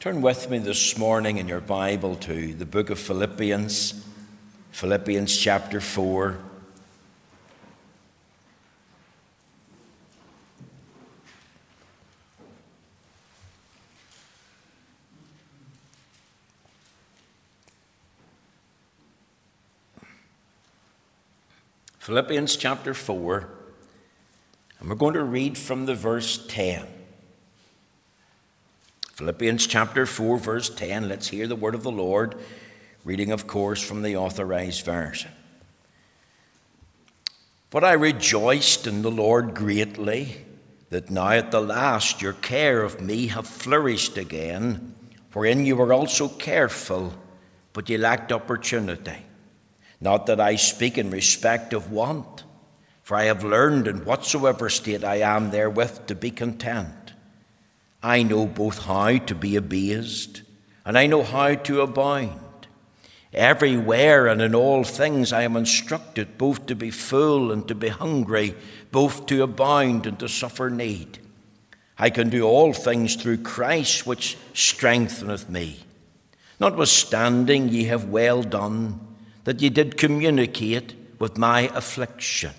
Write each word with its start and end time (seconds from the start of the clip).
Turn 0.00 0.22
with 0.22 0.48
me 0.48 0.56
this 0.56 0.96
morning 0.96 1.36
in 1.36 1.46
your 1.46 1.60
Bible 1.60 2.16
to 2.16 2.54
the 2.54 2.64
book 2.64 2.88
of 2.88 2.98
Philippians, 2.98 4.02
Philippians 4.70 5.36
chapter 5.36 5.78
4. 5.78 6.38
Philippians 21.98 22.56
chapter 22.56 22.94
4, 22.94 23.48
and 24.78 24.88
we're 24.88 24.94
going 24.94 25.12
to 25.12 25.22
read 25.22 25.58
from 25.58 25.84
the 25.84 25.94
verse 25.94 26.42
10. 26.48 26.86
Philippians 29.20 29.66
chapter 29.66 30.06
4, 30.06 30.38
verse 30.38 30.70
10. 30.70 31.10
Let's 31.10 31.28
hear 31.28 31.46
the 31.46 31.54
word 31.54 31.74
of 31.74 31.82
the 31.82 31.90
Lord. 31.90 32.36
Reading, 33.04 33.32
of 33.32 33.46
course, 33.46 33.82
from 33.82 34.00
the 34.00 34.16
authorized 34.16 34.82
version. 34.82 35.30
But 37.68 37.84
I 37.84 37.92
rejoiced 37.92 38.86
in 38.86 39.02
the 39.02 39.10
Lord 39.10 39.54
greatly 39.54 40.46
that 40.88 41.10
now 41.10 41.32
at 41.32 41.50
the 41.50 41.60
last 41.60 42.22
your 42.22 42.32
care 42.32 42.82
of 42.82 43.02
me 43.02 43.26
have 43.26 43.46
flourished 43.46 44.16
again, 44.16 44.94
wherein 45.34 45.66
you 45.66 45.76
were 45.76 45.92
also 45.92 46.26
careful, 46.26 47.12
but 47.74 47.90
ye 47.90 47.98
lacked 47.98 48.32
opportunity. 48.32 49.26
Not 50.00 50.24
that 50.28 50.40
I 50.40 50.56
speak 50.56 50.96
in 50.96 51.10
respect 51.10 51.74
of 51.74 51.92
want, 51.92 52.44
for 53.02 53.18
I 53.18 53.24
have 53.24 53.44
learned 53.44 53.86
in 53.86 54.06
whatsoever 54.06 54.70
state 54.70 55.04
I 55.04 55.16
am 55.16 55.50
therewith 55.50 56.06
to 56.06 56.14
be 56.14 56.30
content. 56.30 56.94
I 58.02 58.22
know 58.22 58.46
both 58.46 58.84
how 58.84 59.18
to 59.18 59.34
be 59.34 59.56
abased 59.56 60.42
and 60.84 60.98
I 60.98 61.06
know 61.06 61.22
how 61.22 61.54
to 61.54 61.82
abound. 61.82 62.40
Everywhere 63.32 64.26
and 64.26 64.42
in 64.42 64.54
all 64.54 64.82
things 64.82 65.32
I 65.32 65.42
am 65.42 65.56
instructed 65.56 66.36
both 66.36 66.66
to 66.66 66.74
be 66.74 66.90
full 66.90 67.52
and 67.52 67.68
to 67.68 67.74
be 67.74 67.88
hungry, 67.88 68.56
both 68.90 69.26
to 69.26 69.42
abound 69.42 70.06
and 70.06 70.18
to 70.18 70.28
suffer 70.28 70.68
need. 70.68 71.18
I 71.96 72.10
can 72.10 72.30
do 72.30 72.44
all 72.44 72.72
things 72.72 73.14
through 73.14 73.42
Christ 73.42 74.06
which 74.06 74.36
strengtheneth 74.54 75.48
me. 75.48 75.80
Notwithstanding, 76.58 77.68
ye 77.68 77.84
have 77.84 78.06
well 78.06 78.42
done 78.42 78.98
that 79.44 79.60
ye 79.60 79.68
did 79.68 79.96
communicate 79.96 80.94
with 81.18 81.38
my 81.38 81.70
affliction. 81.74 82.52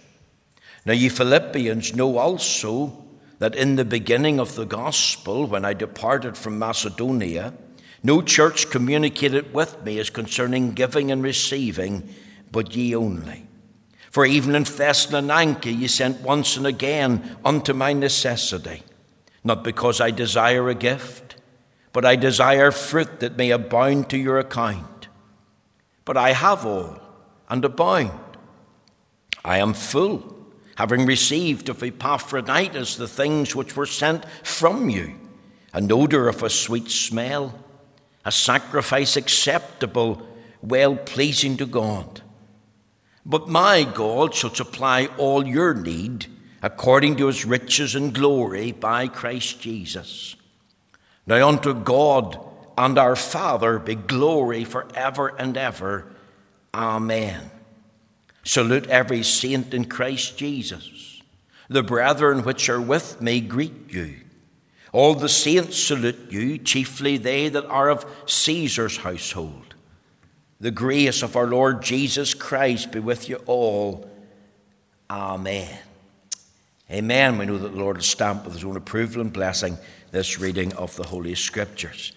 Now, 0.85 0.93
ye 0.93 1.09
Philippians 1.09 1.95
know 1.95 2.17
also 2.17 3.03
that 3.41 3.55
in 3.55 3.75
the 3.75 3.83
beginning 3.83 4.39
of 4.39 4.53
the 4.53 4.67
gospel, 4.67 5.47
when 5.47 5.65
I 5.65 5.73
departed 5.73 6.37
from 6.37 6.59
Macedonia, 6.59 7.55
no 8.03 8.21
church 8.21 8.69
communicated 8.69 9.51
with 9.51 9.83
me 9.83 9.97
as 9.97 10.11
concerning 10.11 10.73
giving 10.73 11.09
and 11.09 11.23
receiving, 11.23 12.07
but 12.51 12.75
ye 12.75 12.95
only. 12.95 13.47
For 14.11 14.27
even 14.27 14.53
in 14.53 14.61
Thessalonica 14.61 15.71
ye 15.71 15.87
sent 15.87 16.21
once 16.21 16.55
and 16.55 16.67
again 16.67 17.35
unto 17.43 17.73
my 17.73 17.93
necessity, 17.93 18.83
not 19.43 19.63
because 19.63 19.99
I 19.99 20.11
desire 20.11 20.69
a 20.69 20.75
gift, 20.75 21.37
but 21.93 22.05
I 22.05 22.17
desire 22.17 22.69
fruit 22.69 23.21
that 23.21 23.37
may 23.37 23.49
abound 23.49 24.07
to 24.11 24.19
your 24.19 24.37
account. 24.37 25.07
But 26.05 26.15
I 26.15 26.33
have 26.33 26.63
all 26.63 27.01
and 27.49 27.65
abound. 27.65 28.37
I 29.43 29.57
am 29.57 29.73
full 29.73 30.40
having 30.75 31.05
received 31.05 31.69
of 31.69 31.83
Epaphroditus 31.83 32.95
the 32.95 33.07
things 33.07 33.55
which 33.55 33.75
were 33.75 33.85
sent 33.85 34.25
from 34.43 34.89
you, 34.89 35.15
an 35.73 35.91
odour 35.91 36.27
of 36.27 36.43
a 36.43 36.49
sweet 36.49 36.89
smell, 36.89 37.53
a 38.25 38.31
sacrifice 38.31 39.15
acceptable, 39.17 40.27
well 40.61 40.95
pleasing 40.95 41.57
to 41.57 41.65
God. 41.65 42.21
But 43.25 43.47
my 43.47 43.83
God 43.83 44.33
shall 44.33 44.53
supply 44.53 45.07
all 45.17 45.45
your 45.45 45.73
need 45.73 46.27
according 46.61 47.17
to 47.17 47.27
his 47.27 47.45
riches 47.45 47.95
and 47.95 48.13
glory 48.13 48.71
by 48.71 49.07
Christ 49.07 49.59
Jesus. 49.61 50.35
Now 51.25 51.47
unto 51.47 51.73
God 51.73 52.39
and 52.77 52.97
our 52.97 53.15
Father 53.15 53.79
be 53.79 53.95
glory 53.95 54.63
for 54.63 54.87
ever 54.95 55.29
and 55.29 55.57
ever. 55.57 56.07
Amen. 56.73 57.51
Salute 58.43 58.87
every 58.87 59.23
saint 59.23 59.73
in 59.73 59.85
Christ 59.85 60.37
Jesus. 60.37 61.21
The 61.69 61.83
brethren 61.83 62.43
which 62.43 62.69
are 62.69 62.81
with 62.81 63.21
me 63.21 63.39
greet 63.39 63.91
you. 63.91 64.15
All 64.91 65.15
the 65.15 65.29
saints 65.29 65.77
salute 65.77 66.31
you, 66.31 66.57
chiefly 66.57 67.17
they 67.17 67.47
that 67.49 67.65
are 67.65 67.89
of 67.89 68.05
Caesar's 68.25 68.97
household. 68.97 69.75
The 70.59 70.71
grace 70.71 71.23
of 71.23 71.35
our 71.35 71.47
Lord 71.47 71.81
Jesus 71.81 72.33
Christ 72.33 72.91
be 72.91 72.99
with 72.99 73.29
you 73.29 73.37
all. 73.45 74.09
Amen. 75.09 75.79
Amen. 76.89 77.37
We 77.37 77.45
know 77.45 77.57
that 77.57 77.69
the 77.69 77.79
Lord 77.79 77.95
has 77.95 78.05
stamped 78.05 78.45
with 78.45 78.53
his 78.53 78.65
own 78.65 78.75
approval 78.75 79.21
and 79.21 79.31
blessing 79.31 79.77
this 80.11 80.39
reading 80.39 80.73
of 80.73 80.95
the 80.97 81.03
Holy 81.03 81.35
Scriptures. 81.35 82.11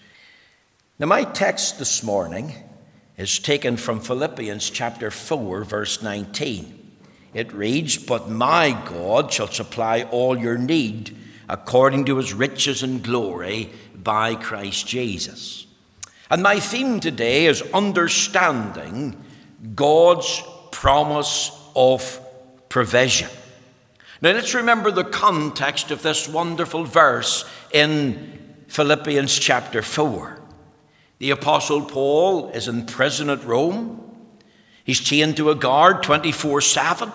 Now, 0.99 1.07
my 1.07 1.23
text 1.23 1.79
this 1.79 2.03
morning 2.03 2.53
is 3.17 3.39
taken 3.39 3.77
from 3.77 3.99
Philippians 3.99 4.69
chapter 4.69 5.09
4, 5.09 5.63
verse 5.63 6.01
19. 6.01 6.81
It 7.33 7.53
reads, 7.53 7.97
But 7.97 8.29
my 8.29 8.71
God 8.85 9.31
shall 9.31 9.47
supply 9.47 10.03
all 10.03 10.37
your 10.37 10.57
need 10.57 11.15
according 11.47 12.05
to 12.05 12.17
his 12.17 12.33
riches 12.33 12.83
and 12.83 13.03
glory 13.03 13.69
by 13.95 14.35
Christ 14.35 14.87
Jesus. 14.87 15.65
And 16.29 16.41
my 16.41 16.59
theme 16.59 16.99
today 16.99 17.45
is 17.45 17.61
understanding 17.73 19.23
God's 19.75 20.41
promise 20.71 21.51
of 21.75 22.19
provision. 22.67 23.29
Now 24.21 24.31
let's 24.31 24.53
remember 24.53 24.91
the 24.91 25.03
context 25.03 25.91
of 25.91 26.01
this 26.01 26.27
wonderful 26.27 26.83
verse 26.83 27.45
in 27.71 28.55
Philippians 28.67 29.37
chapter 29.37 29.81
4. 29.81 30.41
The 31.19 31.31
Apostle 31.31 31.83
Paul 31.83 32.49
is 32.49 32.67
in 32.67 32.85
prison 32.85 33.29
at 33.29 33.43
Rome. 33.45 34.01
He's 34.83 34.99
chained 34.99 35.37
to 35.37 35.49
a 35.49 35.55
guard 35.55 36.03
24 36.03 36.61
7. 36.61 37.11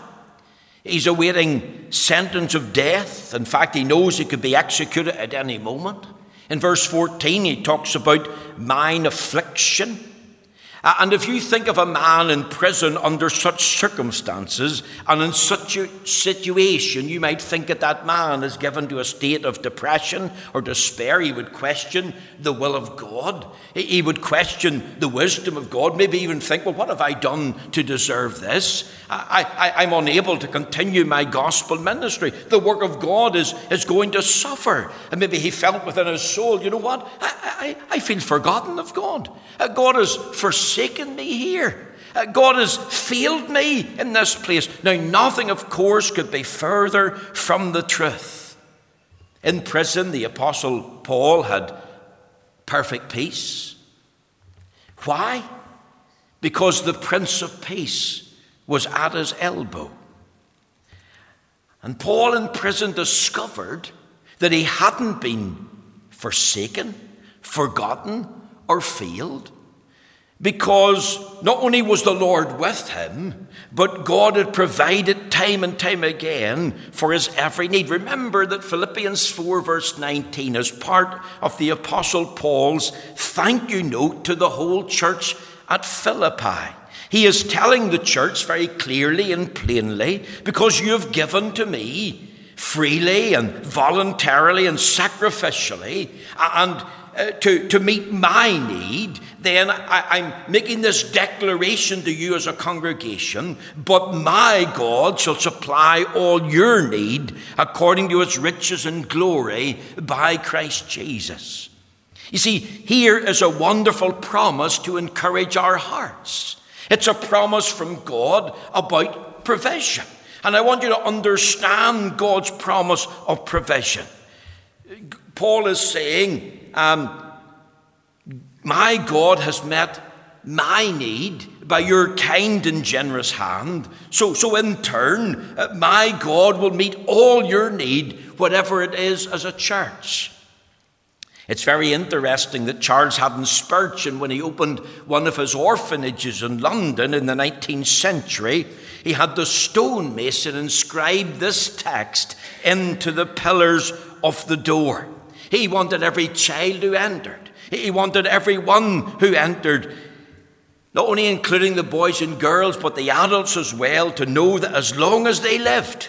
He's 0.83 1.07
awaiting 1.07 1.93
sentence 1.93 2.55
of 2.55 2.73
death. 2.73 3.35
In 3.35 3.45
fact, 3.45 3.75
he 3.75 3.85
knows 3.85 4.17
he 4.17 4.25
could 4.25 4.41
be 4.41 4.57
executed 4.57 5.21
at 5.21 5.35
any 5.35 5.59
moment. 5.59 6.07
In 6.49 6.59
verse 6.59 6.85
14, 6.87 7.45
he 7.45 7.63
talks 7.63 7.95
about 7.95 8.29
mine 8.59 9.07
affliction. 9.07 10.10
Uh, 10.83 10.95
and 11.01 11.13
if 11.13 11.29
you 11.29 11.41
think 11.41 11.69
of 11.69 11.77
a 11.77 11.85
man 11.85 12.31
in 12.31 12.43
prison 12.45 12.97
under 12.97 13.29
such 13.29 13.79
circumstances 13.79 14.83
and 15.07 15.21
in 15.21 15.33
such 15.33 15.77
a 15.77 15.89
situation, 16.07 17.09
you 17.09 17.21
might 17.21 17.41
think 17.41 17.67
that 17.67 17.81
that 17.81 18.07
man 18.07 18.43
is 18.43 18.57
given 18.57 18.89
to 18.89 18.99
a 18.99 19.05
state 19.05 19.45
of 19.45 19.61
depression 19.61 20.31
or 20.55 20.63
despair. 20.63 21.21
He 21.21 21.33
would 21.33 21.53
question 21.53 22.15
the 22.39 22.53
will 22.53 22.75
of 22.75 22.97
God. 22.97 23.47
He 23.75 24.01
would 24.01 24.23
question 24.23 24.97
the 24.99 25.09
wisdom 25.09 25.57
of 25.59 25.69
God, 25.69 25.97
maybe 25.97 26.19
even 26.19 26.41
think, 26.41 26.65
well, 26.65 26.75
what 26.75 26.89
have 26.89 27.03
I 27.03 27.13
done 27.13 27.55
to 27.73 27.83
deserve 27.83 28.41
this? 28.41 28.91
I, 29.13 29.73
I'm 29.77 29.93
unable 29.93 30.39
to 30.39 30.47
continue 30.47 31.05
my 31.05 31.25
gospel 31.25 31.77
ministry. 31.79 32.31
The 32.31 32.61
work 32.61 32.83
of 32.83 33.01
God 33.01 33.35
is, 33.35 33.55
is 33.71 33.85
going 33.85 34.13
to 34.13 34.23
suffer. 34.23 34.93
And 35.11 35.19
maybe 35.19 35.39
he 35.39 35.51
felt 35.51 35.85
within 35.85 36.07
his 36.07 36.23
soul, 36.23 36.63
you 36.63 36.71
know 36.71 36.77
what? 36.77 37.07
I, 37.21 37.77
I, 37.91 37.97
I 37.97 37.99
feel 37.99 38.21
forgotten 38.21 38.79
of 38.79 38.95
God. 38.95 39.29
Uh, 39.59 39.67
God 39.69 39.97
has 39.97 40.15
forsaken 40.15 40.70
me 40.79 41.39
here. 41.39 41.89
Uh, 42.15 42.25
God 42.25 42.57
has 42.57 42.77
failed 42.77 43.49
me 43.49 43.81
in 43.99 44.13
this 44.13 44.35
place. 44.35 44.69
Now, 44.83 44.95
nothing, 44.95 45.51
of 45.51 45.71
course, 45.71 46.11
could 46.11 46.31
be 46.31 46.43
further 46.43 47.13
from 47.13 47.73
the 47.73 47.83
truth. 47.83 48.57
In 49.43 49.63
prison, 49.63 50.11
the 50.11 50.25
Apostle 50.25 50.83
Paul 50.83 51.45
had 51.45 51.73
perfect 52.67 53.13
peace. 53.13 53.77
Why? 55.05 55.43
Because 56.41 56.83
the 56.83 56.95
Prince 56.95 57.43
of 57.43 57.63
Peace 57.63 58.35
was 58.67 58.87
at 58.87 59.15
his 59.15 59.35
elbow. 59.41 59.91
And 61.83 61.99
Paul 61.99 62.35
in 62.35 62.49
prison 62.49 62.93
discovered 62.93 63.91
that 64.39 64.53
he 64.53 64.65
hadn't 64.65 65.21
been 65.21 65.69
forsaken, 66.11 66.95
forgotten, 67.41 68.27
or 68.69 68.81
failed 68.81 69.51
because 70.43 71.19
not 71.43 71.59
only 71.59 71.83
was 71.83 72.03
the 72.03 72.15
Lord 72.15 72.59
with 72.59 72.89
him, 72.89 73.49
but 73.73 74.05
God 74.05 74.37
had 74.37 74.55
provided 74.55 75.31
time 75.31 75.63
and 75.63 75.79
time 75.79 76.03
again 76.03 76.73
for 76.93 77.13
his 77.13 77.29
every 77.37 77.69
need. 77.69 77.91
Remember 77.91 78.47
that 78.47 78.65
Philippians 78.65 79.29
4, 79.29 79.61
verse 79.61 79.99
19, 79.99 80.57
is 80.57 80.71
part 80.71 81.21
of 81.43 81.57
the 81.59 81.71
Apostle 81.71 82.27
Paul's 82.27 82.91
thank 83.17 83.71
you 83.71 83.83
note 83.83 84.25
to 84.25 84.35
the 84.35 84.51
whole 84.51 84.85
church 84.85 85.37
at 85.69 85.85
Philippi. 85.85 86.75
He 87.11 87.27
is 87.27 87.45
telling 87.45 87.91
the 87.91 87.99
church 87.99 88.47
very 88.47 88.69
clearly 88.69 89.33
and 89.33 89.55
plainly, 89.55 90.25
because 90.45 90.81
you 90.81 90.93
have 90.93 91.13
given 91.13 91.53
to 91.53 91.67
me 91.67 92.29
freely 92.57 93.35
and 93.35 93.51
voluntarily 93.65 94.67
and 94.67 94.79
sacrificially 94.79 96.11
and 96.39 96.85
uh, 97.17 97.33
to, 97.33 97.69
to 97.69 97.81
meet 97.81 98.13
my 98.13 98.57
need, 98.69 99.19
then 99.41 99.71
I, 99.71 100.19
am 100.19 100.53
making 100.53 100.83
this 100.83 101.11
declaration 101.11 102.03
to 102.03 102.13
you 102.13 102.37
as 102.37 102.47
a 102.47 102.53
congregation. 102.53 103.57
But 103.77 104.15
my 104.15 104.71
God 104.77 105.19
shall 105.19 105.35
supply 105.35 106.05
all 106.15 106.51
your 106.51 106.87
need 106.87 107.35
according 107.57 108.11
to 108.11 108.21
his 108.21 108.39
riches 108.39 108.87
and 108.87 109.09
glory 109.09 109.79
by 110.01 110.37
Christ 110.37 110.89
Jesus. 110.89 111.71
You 112.31 112.39
see, 112.39 112.59
here 112.59 113.19
is 113.19 113.43
a 113.43 113.49
wonderful 113.49 114.13
promise 114.13 114.79
to 114.81 114.99
encourage 114.99 115.57
our 115.57 115.79
hearts. 115.79 116.57
It's 116.91 117.07
a 117.07 117.15
promise 117.15 117.67
from 117.67 118.05
God 118.05 118.57
about 118.75 119.45
provision. 119.45 120.05
And 120.45 120.57
I 120.57 120.61
want 120.61 120.83
you 120.83 120.91
to 120.91 121.01
understand 121.01 122.19
God's 122.19 122.51
promise 122.51 123.07
of 123.27 123.45
provision. 123.45 124.07
Paul 125.35 125.67
is 125.67 125.81
saying, 125.81 126.60
um, 126.75 127.23
My 128.63 128.97
God 128.97 129.41
has 129.41 129.65
met 129.65 130.01
my 130.45 130.91
need 130.91 131.69
by 131.69 131.81
your 131.81 132.17
kind 132.17 132.67
and 132.67 132.85
generous 132.85 133.33
hand. 133.33 133.89
So, 134.11 134.35
so 134.35 134.57
in 134.57 134.83
turn, 134.83 135.55
uh, 135.57 135.75
my 135.77 136.17
God 136.21 136.59
will 136.59 136.73
meet 136.73 136.97
all 137.07 137.45
your 137.45 137.71
need, 137.71 138.19
whatever 138.39 138.83
it 138.83 138.95
is, 138.95 139.27
as 139.27 139.45
a 139.45 139.53
church. 139.53 140.33
It's 141.47 141.65
very 141.65 141.93
interesting 141.93 142.67
that 142.67 142.81
Charles 142.81 143.17
Haddon 143.17 143.45
Spurgeon, 143.45 144.21
when 144.21 144.31
he 144.31 144.41
opened 144.41 144.79
one 145.07 145.27
of 145.27 145.37
his 145.37 145.55
orphanages 145.55 146.43
in 146.45 146.59
London 146.59 147.13
in 147.13 147.27
the 147.27 147.35
19th 147.35 147.87
century, 147.87 148.67
he 149.03 149.15
had 149.15 149.35
the 149.35 149.47
stonemason 149.47 150.55
inscribe 150.55 151.39
this 151.39 151.75
text 151.75 152.37
into 152.65 153.11
the 153.11 153.27
pillars 153.27 153.93
of 154.23 154.47
the 154.47 154.57
door. 154.57 155.09
He 155.51 155.69
wanted 155.69 156.03
every 156.03 156.29
child 156.29 156.83
who 156.83 156.95
entered, 156.95 157.51
he 157.71 157.91
wanted 157.91 158.27
everyone 158.27 159.03
who 159.21 159.35
entered, 159.35 159.95
not 160.95 161.07
only 161.07 161.27
including 161.27 161.77
the 161.77 161.83
boys 161.83 162.23
and 162.23 162.41
girls, 162.41 162.77
but 162.77 162.97
the 162.97 163.11
adults 163.11 163.57
as 163.57 163.75
well, 163.75 164.11
to 164.13 164.27
know 164.27 164.59
that 164.59 164.75
as 164.75 164.97
long 164.97 165.27
as 165.27 165.41
they 165.41 165.59
lived, 165.59 166.09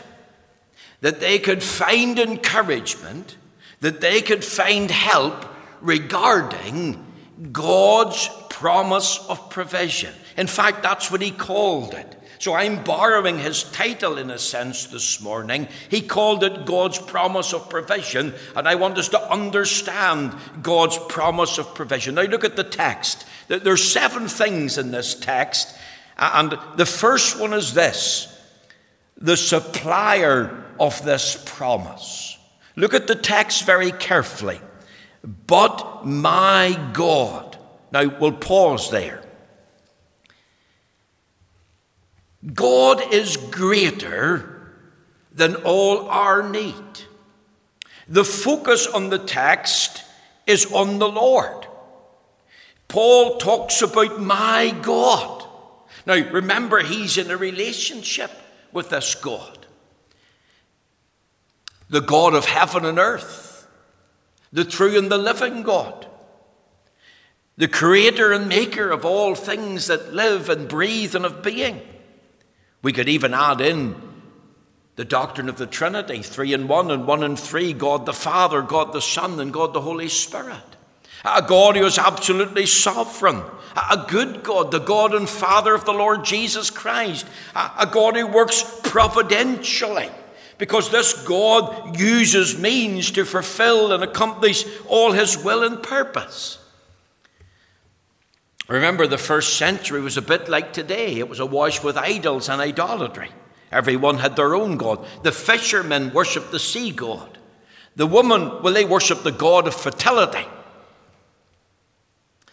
that 1.01 1.19
they 1.19 1.39
could 1.39 1.61
find 1.61 2.17
encouragement, 2.19 3.37
that 3.81 4.01
they 4.01 4.21
could 4.21 4.43
find 4.43 4.89
help 4.89 5.45
regarding 5.81 7.05
God's 7.51 8.29
promise 8.49 9.19
of 9.27 9.49
provision. 9.49 10.13
In 10.37 10.47
fact, 10.47 10.83
that's 10.83 11.09
what 11.11 11.21
he 11.21 11.31
called 11.31 11.93
it. 11.93 12.20
So 12.41 12.55
I'm 12.55 12.83
borrowing 12.83 13.37
his 13.37 13.61
title 13.61 14.17
in 14.17 14.31
a 14.31 14.39
sense 14.39 14.87
this 14.87 15.21
morning. 15.21 15.67
He 15.89 16.01
called 16.01 16.43
it 16.43 16.65
God's 16.65 16.97
promise 16.97 17.53
of 17.53 17.69
provision, 17.69 18.33
and 18.55 18.67
I 18.67 18.73
want 18.73 18.97
us 18.97 19.09
to 19.09 19.31
understand 19.31 20.33
God's 20.63 20.97
promise 21.07 21.59
of 21.59 21.75
provision. 21.75 22.15
Now 22.15 22.23
look 22.23 22.43
at 22.43 22.55
the 22.55 22.63
text. 22.63 23.27
There's 23.47 23.91
seven 23.91 24.27
things 24.27 24.79
in 24.79 24.89
this 24.89 25.13
text, 25.13 25.77
and 26.17 26.57
the 26.77 26.85
first 26.87 27.39
one 27.39 27.53
is 27.53 27.75
this 27.75 28.35
the 29.17 29.37
supplier 29.37 30.65
of 30.79 31.05
this 31.05 31.39
promise. 31.45 32.39
Look 32.75 32.95
at 32.95 33.05
the 33.05 33.13
text 33.13 33.67
very 33.67 33.91
carefully. 33.91 34.59
But 35.23 36.07
my 36.07 36.89
God. 36.93 37.55
Now 37.91 38.17
we'll 38.19 38.31
pause 38.31 38.89
there. 38.89 39.21
God 42.53 43.13
is 43.13 43.37
greater 43.37 44.71
than 45.31 45.55
all 45.57 46.09
our 46.09 46.47
need. 46.47 46.73
The 48.07 48.23
focus 48.23 48.87
on 48.87 49.09
the 49.09 49.19
text 49.19 50.03
is 50.47 50.71
on 50.71 50.99
the 50.99 51.07
Lord. 51.07 51.67
Paul 52.87 53.37
talks 53.37 53.81
about 53.81 54.19
my 54.19 54.75
God. 54.81 55.47
Now, 56.05 56.15
remember, 56.15 56.79
he's 56.79 57.17
in 57.17 57.31
a 57.31 57.37
relationship 57.37 58.31
with 58.73 58.89
this 58.89 59.15
God, 59.15 59.65
the 61.89 62.01
God 62.01 62.33
of 62.33 62.45
heaven 62.45 62.85
and 62.85 62.97
earth, 62.97 63.67
the 64.51 64.65
true 64.65 64.97
and 64.97 65.11
the 65.11 65.17
living 65.17 65.61
God, 65.61 66.07
the 67.55 67.67
creator 67.67 68.31
and 68.31 68.49
maker 68.49 68.89
of 68.89 69.05
all 69.05 69.35
things 69.35 69.87
that 69.87 70.13
live 70.13 70.49
and 70.49 70.67
breathe 70.67 71.15
and 71.15 71.23
have 71.23 71.43
being. 71.43 71.81
We 72.81 72.93
could 72.93 73.09
even 73.09 73.33
add 73.33 73.61
in 73.61 73.95
the 74.95 75.05
doctrine 75.05 75.49
of 75.49 75.57
the 75.57 75.67
Trinity 75.67 76.21
three 76.21 76.53
in 76.53 76.67
one 76.67 76.91
and 76.91 77.07
one 77.07 77.23
in 77.23 77.35
three 77.35 77.73
God 77.73 78.05
the 78.05 78.13
Father, 78.13 78.61
God 78.61 78.93
the 78.93 79.01
Son, 79.01 79.39
and 79.39 79.53
God 79.53 79.73
the 79.73 79.81
Holy 79.81 80.09
Spirit. 80.09 80.57
A 81.23 81.41
God 81.41 81.75
who 81.75 81.85
is 81.85 81.99
absolutely 81.99 82.65
sovereign. 82.65 83.41
A 83.75 84.05
good 84.07 84.43
God, 84.43 84.71
the 84.71 84.79
God 84.79 85.13
and 85.13 85.29
Father 85.29 85.75
of 85.75 85.85
the 85.85 85.93
Lord 85.93 86.25
Jesus 86.25 86.69
Christ. 86.69 87.27
A 87.55 87.87
God 87.91 88.15
who 88.15 88.27
works 88.27 88.63
providentially. 88.83 90.09
Because 90.57 90.89
this 90.89 91.13
God 91.25 91.99
uses 91.99 92.59
means 92.59 93.11
to 93.11 93.25
fulfill 93.25 93.93
and 93.93 94.03
accomplish 94.03 94.65
all 94.87 95.11
his 95.11 95.37
will 95.43 95.63
and 95.63 95.81
purpose. 95.81 96.57
Remember, 98.71 99.05
the 99.05 99.17
first 99.17 99.57
century 99.57 99.99
was 99.99 100.15
a 100.15 100.21
bit 100.21 100.47
like 100.47 100.71
today. 100.71 101.19
It 101.19 101.27
was 101.27 101.41
awash 101.41 101.83
with 101.83 101.97
idols 101.97 102.47
and 102.47 102.61
idolatry. 102.61 103.29
Everyone 103.69 104.19
had 104.19 104.37
their 104.37 104.55
own 104.55 104.77
God. 104.77 105.05
The 105.23 105.33
fishermen 105.33 106.13
worshipped 106.13 106.51
the 106.51 106.59
sea 106.59 106.91
god. 106.91 107.37
The 107.97 108.07
woman, 108.07 108.63
well, 108.63 108.73
they 108.73 108.85
worshipped 108.85 109.25
the 109.25 109.33
god 109.33 109.67
of 109.67 109.75
fertility. 109.75 110.45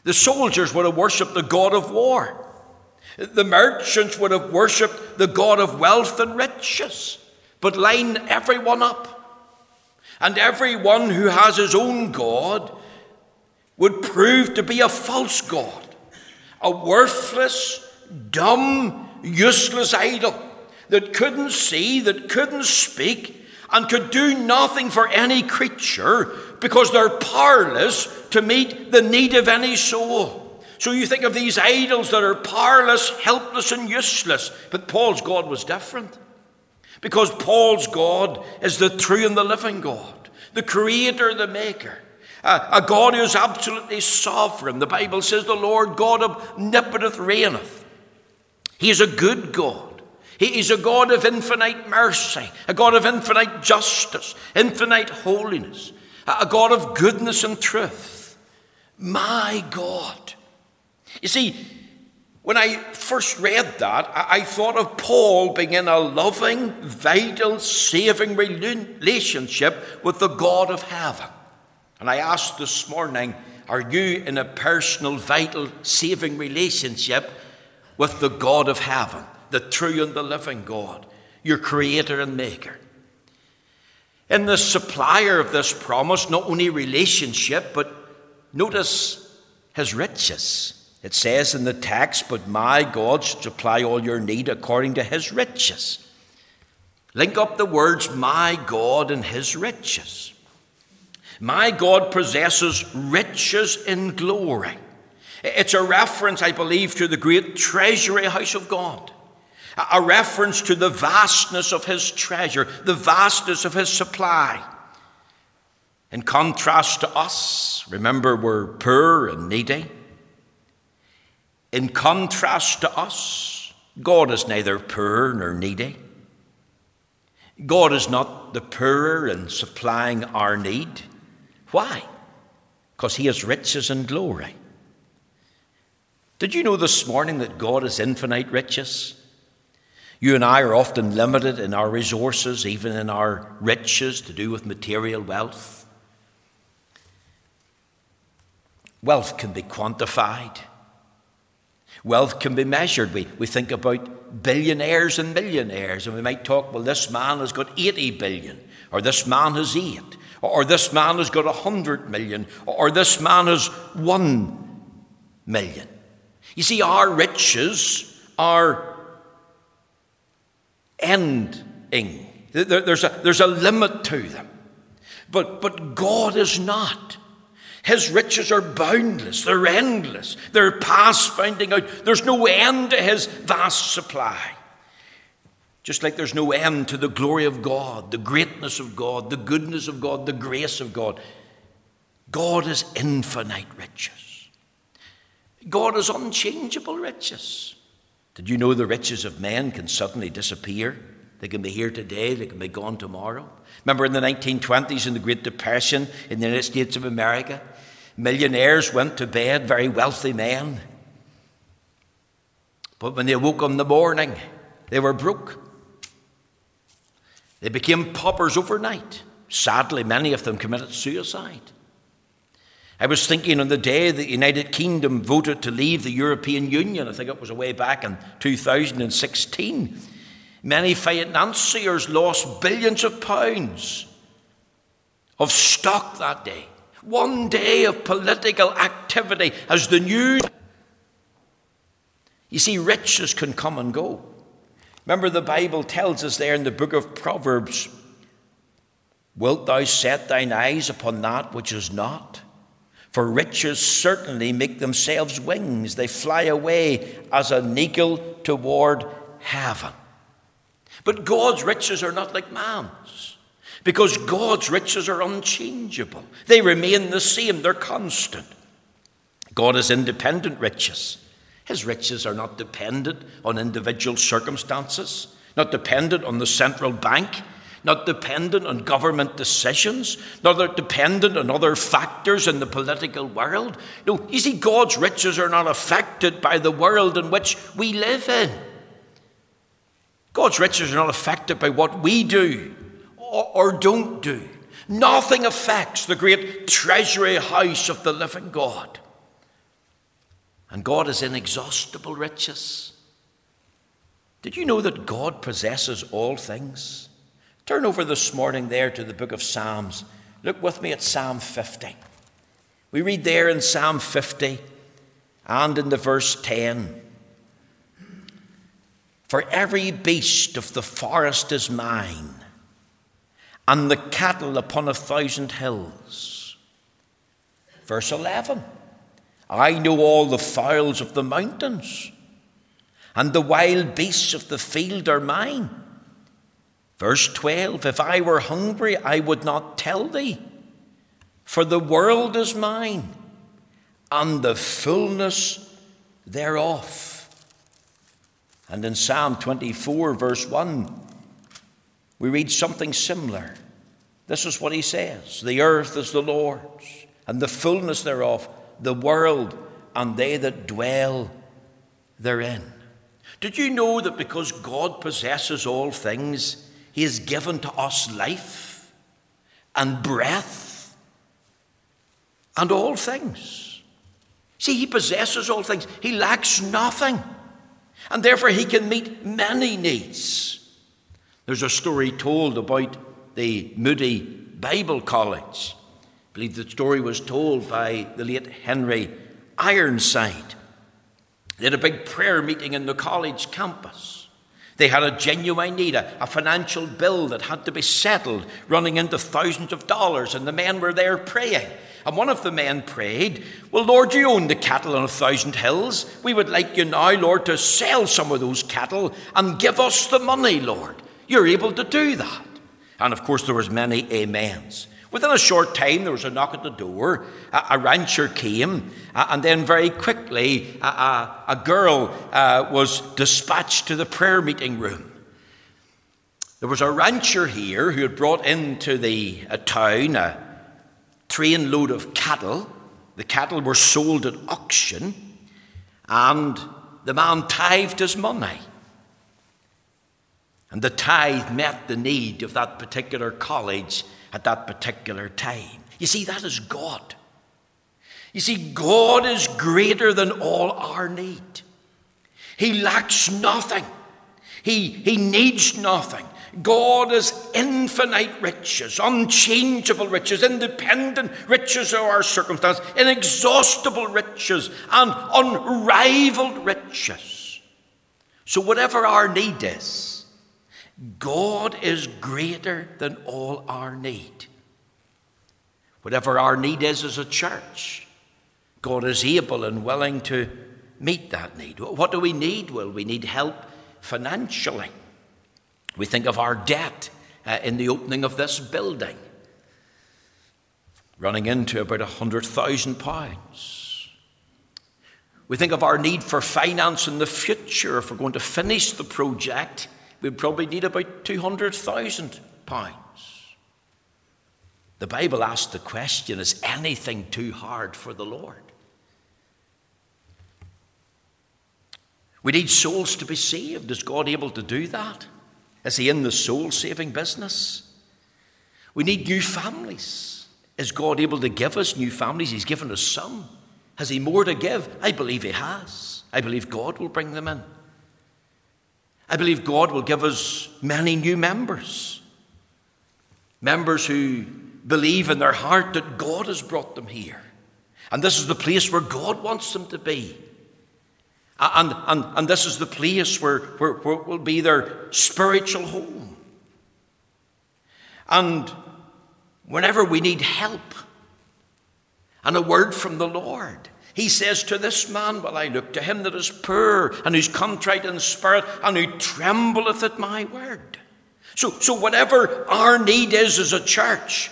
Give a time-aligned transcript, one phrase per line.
[0.03, 2.45] The soldiers would have worshipped the god of war.
[3.17, 7.19] The merchants would have worshipped the god of wealth and riches.
[7.61, 9.15] But line everyone up.
[10.21, 12.77] And everyone who has his own God
[13.77, 15.88] would prove to be a false God
[16.61, 17.87] a worthless,
[18.31, 20.35] dumb, useless idol
[20.89, 27.11] that couldn't see, that couldn't speak, and could do nothing for any creature because they're
[27.11, 30.63] powerless to meet the need of any soul.
[30.79, 34.51] So you think of these idols that are powerless, helpless, and useless.
[34.71, 36.17] But Paul's God was different.
[37.01, 41.99] Because Paul's God is the true and the living God, the creator, the maker
[42.45, 44.79] a God who is absolutely sovereign.
[44.79, 47.85] The Bible says the Lord God omnipotent reigneth.
[48.79, 50.03] He is a good God.
[50.39, 55.93] He is a God of infinite mercy, a God of infinite justice, infinite holiness,
[56.29, 58.39] a God of goodness and truth.
[58.97, 60.35] My God.
[61.21, 61.57] You see,
[62.43, 68.37] when I first read that, I thought of Paul being in a loving, vital, saving
[68.37, 71.27] relationship with the God of heaven.
[72.01, 73.35] And I asked this morning,
[73.69, 77.31] are you in a personal, vital, saving relationship
[77.97, 81.07] with the God of heaven, the true and the living God,
[81.43, 82.79] your creator and maker?
[84.31, 87.93] In the supplier of this promise, not only relationship, but
[88.53, 89.25] notice
[89.75, 90.75] his riches.
[91.03, 95.03] It says in the text, But my God shall supply all your need according to
[95.03, 96.07] his riches.
[97.15, 100.33] Link up the words, My God and his riches.
[101.41, 104.77] My God possesses riches in glory.
[105.45, 109.13] It's a reference, I believe, to the great treasury house of God.
[109.93, 114.61] a reference to the vastness of his treasure, the vastness of his supply.
[116.11, 119.87] In contrast to us, remember we're poor and needy.
[121.71, 125.97] In contrast to us, God is neither poor nor needy.
[127.65, 131.03] God is not the poorer in supplying our need.
[131.71, 132.03] Why?
[132.97, 134.55] Because he has riches and glory.
[136.39, 139.15] Did you know this morning that God has infinite riches?
[140.21, 144.51] You and I are often limited in our resources, even in our riches to do
[144.51, 145.87] with material wealth.
[149.03, 150.59] Wealth can be quantified.
[152.03, 153.15] Wealth can be measured.
[153.15, 157.53] We, we think about billionaires and millionaires, and we might talk, well, this man has
[157.53, 162.11] got 80 billion, or this man has eight, or this man has got a 100
[162.11, 164.83] million, or this man has 1
[165.47, 165.89] million.
[166.55, 168.97] You see, our riches are
[170.99, 172.27] ending.
[172.53, 174.49] There's a, there's a limit to them.
[175.31, 177.17] But, but God is not.
[177.83, 182.05] His riches are boundless, they're endless, they're past finding out.
[182.05, 184.39] There's no end to His vast supply.
[185.89, 189.39] Just like there's no end to the glory of God, the greatness of God, the
[189.39, 191.19] goodness of God, the grace of God.
[192.31, 194.51] God is infinite riches.
[195.67, 197.75] God is unchangeable riches.
[198.35, 200.95] Did you know the riches of men can suddenly disappear?
[201.39, 203.49] They can be here today, they can be gone tomorrow.
[203.87, 207.63] Remember in the 1920s, in the Great Depression in the United States of America,
[208.15, 210.83] Millionaires went to bed, very wealthy men.
[212.99, 214.35] But when they woke in the morning,
[214.91, 215.65] they were broke.
[217.61, 219.23] They became paupers overnight.
[219.49, 221.73] Sadly, many of them committed suicide.
[223.01, 227.09] I was thinking on the day the United Kingdom voted to leave the European Union,
[227.09, 230.01] I think it was way back in 2016.
[230.63, 234.07] Many financiers lost billions of pounds
[235.39, 236.67] of stock that day.
[237.03, 240.43] One day of political activity as the news.
[242.51, 244.25] You see, riches can come and go.
[245.09, 247.89] Remember, the Bible tells us there in the book of Proverbs
[249.35, 252.43] Wilt thou set thine eyes upon that which is not?
[253.11, 259.07] For riches certainly make themselves wings, they fly away as an eagle toward
[259.39, 259.93] heaven.
[261.05, 263.39] But God's riches are not like man's.
[263.85, 268.47] Because God's riches are unchangeable, they remain the same, they're constant.
[269.55, 271.17] God has independent riches.
[271.69, 277.43] His riches are not dependent on individual circumstances, not dependent on the central bank,
[277.85, 283.77] not dependent on government decisions, not dependent on other factors in the political world.
[284.07, 288.31] No, you see, God's riches are not affected by the world in which we live
[288.31, 288.51] in.
[290.33, 292.75] God's riches are not affected by what we do
[293.19, 294.49] or, or don't do.
[294.89, 299.01] Nothing affects the great treasury house of the living God.
[300.71, 302.93] And God has inexhaustible riches.
[304.43, 307.09] Did you know that God possesses all things?
[307.67, 310.05] Turn over this morning there to the book of Psalms.
[310.43, 311.97] Look with me at Psalm 50.
[312.91, 314.59] We read there in Psalm 50
[315.47, 317.01] and in the verse 10
[319.27, 322.35] For every beast of the forest is mine
[323.67, 326.57] and the cattle upon a thousand hills.
[327.85, 328.65] Verse 11
[329.51, 332.13] I know all the fowls of the mountains,
[333.17, 335.71] and the wild beasts of the field are mine.
[336.99, 340.39] Verse 12 If I were hungry, I would not tell thee,
[341.45, 343.09] for the world is mine,
[344.11, 345.77] and the fullness
[346.27, 347.07] thereof.
[348.69, 351.07] And in Psalm 24, verse 1,
[352.19, 353.55] we read something similar.
[354.27, 358.47] This is what he says The earth is the Lord's, and the fullness thereof,
[358.81, 359.57] the world,
[359.95, 361.31] and they that dwell
[362.19, 362.73] therein.
[363.41, 368.93] Did you know that because God possesses all things, he has given to us life
[369.77, 370.97] and breath
[372.57, 373.83] and all things?
[374.59, 377.23] See, he possesses all things, he lacks nothing,
[378.11, 380.69] and therefore he can meet many needs.
[381.47, 382.97] There's a story told about
[383.37, 385.77] the Moody Bible College.
[386.39, 389.11] Believe the story was told by the late Henry
[389.59, 390.55] Ironside.
[391.57, 394.29] They had a big prayer meeting in the college campus.
[394.77, 398.99] They had a genuine need, a, a, financial bill that had to be settled, running
[398.99, 401.67] into thousands of dollars, and the men were there praying.
[402.07, 403.43] And one of the men prayed,
[403.73, 406.07] Well, Lord, you own the cattle on a thousand hills.
[406.23, 410.07] We would like you now, Lord, to sell some of those cattle and give us
[410.07, 411.03] the money, Lord.
[411.27, 412.47] You're able to do that.
[413.01, 414.87] And of course, there was many amens.
[415.11, 417.25] Within a short time, there was a knock at the door.
[417.53, 423.97] A, a rancher came, uh, and then very quickly, a, girl uh, was dispatched to
[423.97, 425.11] the prayer meeting room.
[426.61, 430.45] There was a rancher here who had brought into the a town a
[431.29, 432.69] train load of cattle.
[433.17, 435.15] The cattle were sold at auction,
[436.09, 436.59] and
[437.05, 438.61] the man tithed his money.
[440.71, 445.83] And the tithe met the need of that particular college at that particular time.
[445.99, 447.15] You see, that is God.
[448.33, 451.63] You see, God is greater than all our need.
[452.57, 453.85] He lacks nothing,
[454.63, 456.27] He, he needs nothing.
[456.63, 466.65] God is infinite riches, unchangeable riches, independent riches of our circumstance, inexhaustible riches, and unrivaled
[466.65, 467.61] riches.
[468.45, 470.18] So, whatever our need is,
[471.19, 474.47] God is greater than all our need.
[476.03, 478.07] Whatever our need is as a church,
[478.83, 480.49] God is able and willing to
[480.99, 481.79] meet that need.
[481.79, 482.71] What do we need?
[482.71, 483.55] Well, we need help
[484.01, 484.89] financially.
[485.97, 487.11] We think of our debt
[487.47, 489.17] uh, in the opening of this building,
[491.19, 494.09] running into about a hundred thousand pounds.
[495.47, 498.93] We think of our need for finance in the future if we're going to finish
[498.93, 499.89] the project
[500.21, 502.95] we'd probably need about £200,000.
[504.99, 508.63] The Bible asks the question is anything too hard for the Lord?
[512.43, 513.91] We need souls to be saved.
[513.91, 515.27] Is God able to do that?
[515.85, 517.93] Is He in the soul saving business?
[518.95, 520.47] We need new families.
[520.77, 522.51] Is God able to give us new families?
[522.51, 523.49] He's given us some.
[523.97, 524.89] Has He more to give?
[525.03, 526.23] I believe He has.
[526.33, 527.63] I believe God will bring them in.
[529.29, 532.23] I believe God will give us many new members.
[533.61, 534.45] Members who
[534.87, 537.43] believe in their heart that God has brought them here.
[538.11, 540.37] And this is the place where God wants them to be.
[541.61, 546.37] And, and, and this is the place where, where, where will be their spiritual home.
[548.29, 548.71] And
[549.67, 550.95] whenever we need help
[552.45, 556.03] and a word from the Lord, he says to this man, Well, I look to
[556.03, 560.99] him that is poor and who's contrite in spirit and who trembleth at my word.
[561.55, 564.51] So, so whatever our need is as a church,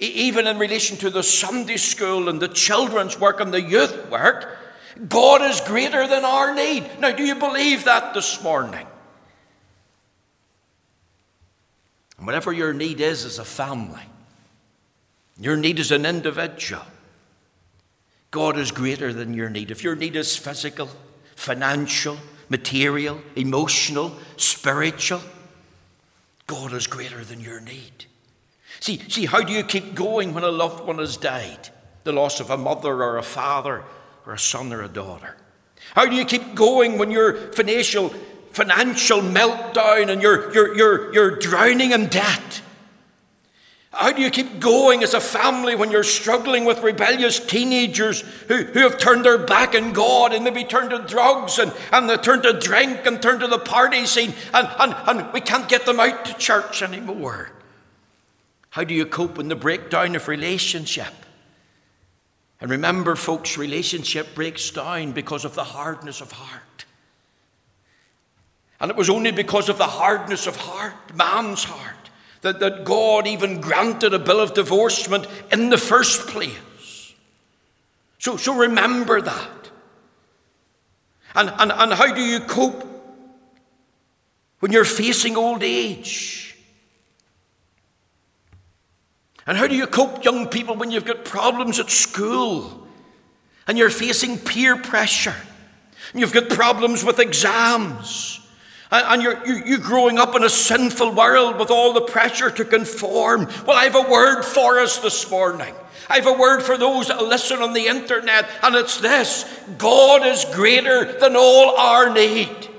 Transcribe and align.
even 0.00 0.48
in 0.48 0.58
relation 0.58 0.96
to 0.96 1.10
the 1.10 1.22
Sunday 1.22 1.76
school 1.76 2.28
and 2.28 2.42
the 2.42 2.48
children's 2.48 3.16
work 3.16 3.38
and 3.38 3.54
the 3.54 3.62
youth 3.62 4.10
work, 4.10 4.58
God 5.08 5.48
is 5.48 5.60
greater 5.60 6.08
than 6.08 6.24
our 6.24 6.52
need. 6.52 6.84
Now, 6.98 7.12
do 7.12 7.22
you 7.22 7.36
believe 7.36 7.84
that 7.84 8.14
this 8.14 8.42
morning? 8.42 8.88
Whatever 12.18 12.52
your 12.52 12.72
need 12.72 13.00
is 13.00 13.24
as 13.24 13.38
a 13.38 13.44
family, 13.44 14.02
your 15.38 15.56
need 15.56 15.78
as 15.78 15.92
an 15.92 16.04
individual, 16.04 16.82
God 18.34 18.58
is 18.58 18.72
greater 18.72 19.12
than 19.12 19.32
your 19.32 19.48
need. 19.48 19.70
If 19.70 19.84
your 19.84 19.94
need 19.94 20.16
is 20.16 20.36
physical, 20.36 20.90
financial, 21.36 22.18
material, 22.48 23.20
emotional, 23.36 24.12
spiritual, 24.36 25.20
God 26.48 26.72
is 26.72 26.88
greater 26.88 27.22
than 27.22 27.40
your 27.40 27.60
need. 27.60 28.06
See, 28.80 28.98
see, 29.08 29.26
how 29.26 29.42
do 29.42 29.52
you 29.52 29.62
keep 29.62 29.94
going 29.94 30.34
when 30.34 30.42
a 30.42 30.50
loved 30.50 30.84
one 30.84 30.98
has 30.98 31.16
died? 31.16 31.68
The 32.02 32.10
loss 32.10 32.40
of 32.40 32.50
a 32.50 32.56
mother 32.56 33.04
or 33.04 33.18
a 33.18 33.22
father 33.22 33.84
or 34.26 34.32
a 34.32 34.38
son 34.38 34.72
or 34.72 34.82
a 34.82 34.88
daughter. 34.88 35.36
How 35.94 36.04
do 36.04 36.16
you 36.16 36.24
keep 36.24 36.56
going 36.56 36.98
when 36.98 37.12
your 37.12 37.36
financial 37.52 38.08
financial 38.50 39.20
meltdown 39.20 40.08
and 40.08 40.20
you're, 40.20 40.52
you're, 40.52 40.76
you're, 40.76 41.14
you're 41.14 41.36
drowning 41.36 41.92
in 41.92 42.08
debt? 42.08 42.62
How 43.96 44.12
do 44.12 44.22
you 44.22 44.30
keep 44.30 44.60
going 44.60 45.02
as 45.02 45.14
a 45.14 45.20
family 45.20 45.76
when 45.76 45.90
you're 45.90 46.02
struggling 46.02 46.64
with 46.64 46.82
rebellious 46.82 47.38
teenagers 47.38 48.20
who, 48.48 48.64
who 48.64 48.80
have 48.80 48.98
turned 48.98 49.24
their 49.24 49.38
back 49.38 49.74
on 49.74 49.92
God 49.92 50.32
and 50.32 50.44
maybe 50.44 50.64
turned 50.64 50.90
to 50.90 50.98
drugs 50.98 51.58
and, 51.58 51.72
and 51.92 52.08
they 52.08 52.16
turn 52.16 52.42
to 52.42 52.58
drink 52.58 53.06
and 53.06 53.22
turn 53.22 53.40
to 53.40 53.46
the 53.46 53.58
party 53.58 54.06
scene 54.06 54.34
and, 54.52 54.68
and, 54.78 54.94
and 55.06 55.32
we 55.32 55.40
can't 55.40 55.68
get 55.68 55.86
them 55.86 56.00
out 56.00 56.24
to 56.24 56.34
church 56.34 56.82
anymore? 56.82 57.50
How 58.70 58.82
do 58.82 58.94
you 58.94 59.06
cope 59.06 59.38
in 59.38 59.48
the 59.48 59.56
breakdown 59.56 60.16
of 60.16 60.26
relationship? 60.26 61.14
And 62.60 62.70
remember, 62.70 63.14
folks, 63.14 63.56
relationship 63.56 64.34
breaks 64.34 64.70
down 64.70 65.12
because 65.12 65.44
of 65.44 65.54
the 65.54 65.64
hardness 65.64 66.20
of 66.20 66.32
heart. 66.32 66.84
And 68.80 68.90
it 68.90 68.96
was 68.96 69.10
only 69.10 69.30
because 69.30 69.68
of 69.68 69.78
the 69.78 69.86
hardness 69.86 70.46
of 70.46 70.56
heart, 70.56 71.14
man's 71.14 71.64
heart, 71.64 72.03
that, 72.44 72.60
that 72.60 72.84
God 72.84 73.26
even 73.26 73.62
granted 73.62 74.12
a 74.12 74.18
bill 74.18 74.38
of 74.38 74.52
divorcement 74.52 75.26
in 75.50 75.70
the 75.70 75.78
first 75.78 76.28
place. 76.28 77.14
So, 78.18 78.36
so 78.36 78.54
remember 78.54 79.22
that. 79.22 79.70
And, 81.34 81.50
and, 81.58 81.72
and 81.72 81.92
how 81.94 82.12
do 82.12 82.20
you 82.20 82.40
cope 82.40 82.84
when 84.60 84.72
you're 84.72 84.84
facing 84.84 85.38
old 85.38 85.62
age? 85.62 86.58
And 89.46 89.56
how 89.56 89.66
do 89.66 89.74
you 89.74 89.86
cope, 89.86 90.22
young 90.22 90.46
people, 90.48 90.76
when 90.76 90.90
you've 90.90 91.06
got 91.06 91.24
problems 91.24 91.80
at 91.80 91.88
school 91.88 92.86
and 93.66 93.78
you're 93.78 93.88
facing 93.88 94.36
peer 94.36 94.76
pressure 94.76 95.36
and 96.12 96.20
you've 96.20 96.34
got 96.34 96.50
problems 96.50 97.02
with 97.02 97.20
exams? 97.20 98.43
And 98.90 99.22
you're, 99.22 99.46
you, 99.46 99.76
are 99.76 99.78
growing 99.78 100.18
up 100.18 100.34
in 100.34 100.44
a 100.44 100.48
sinful 100.48 101.12
world 101.12 101.58
with 101.58 101.70
all 101.70 101.92
the 101.92 102.02
pressure 102.02 102.50
to 102.50 102.64
conform. 102.64 103.48
Well, 103.66 103.76
I 103.76 103.84
have 103.84 103.96
a 103.96 104.10
word 104.10 104.42
for 104.42 104.78
us 104.78 104.98
this 104.98 105.30
morning. 105.30 105.74
I 106.08 106.16
have 106.16 106.26
a 106.26 106.38
word 106.38 106.62
for 106.62 106.76
those 106.76 107.08
that 107.08 107.22
listen 107.22 107.60
on 107.60 107.72
the 107.72 107.86
internet, 107.86 108.48
and 108.62 108.74
it's 108.74 109.00
this 109.00 109.44
God 109.78 110.26
is 110.26 110.44
greater 110.54 111.18
than 111.18 111.34
all 111.36 111.76
our 111.76 112.12
need. 112.12 112.70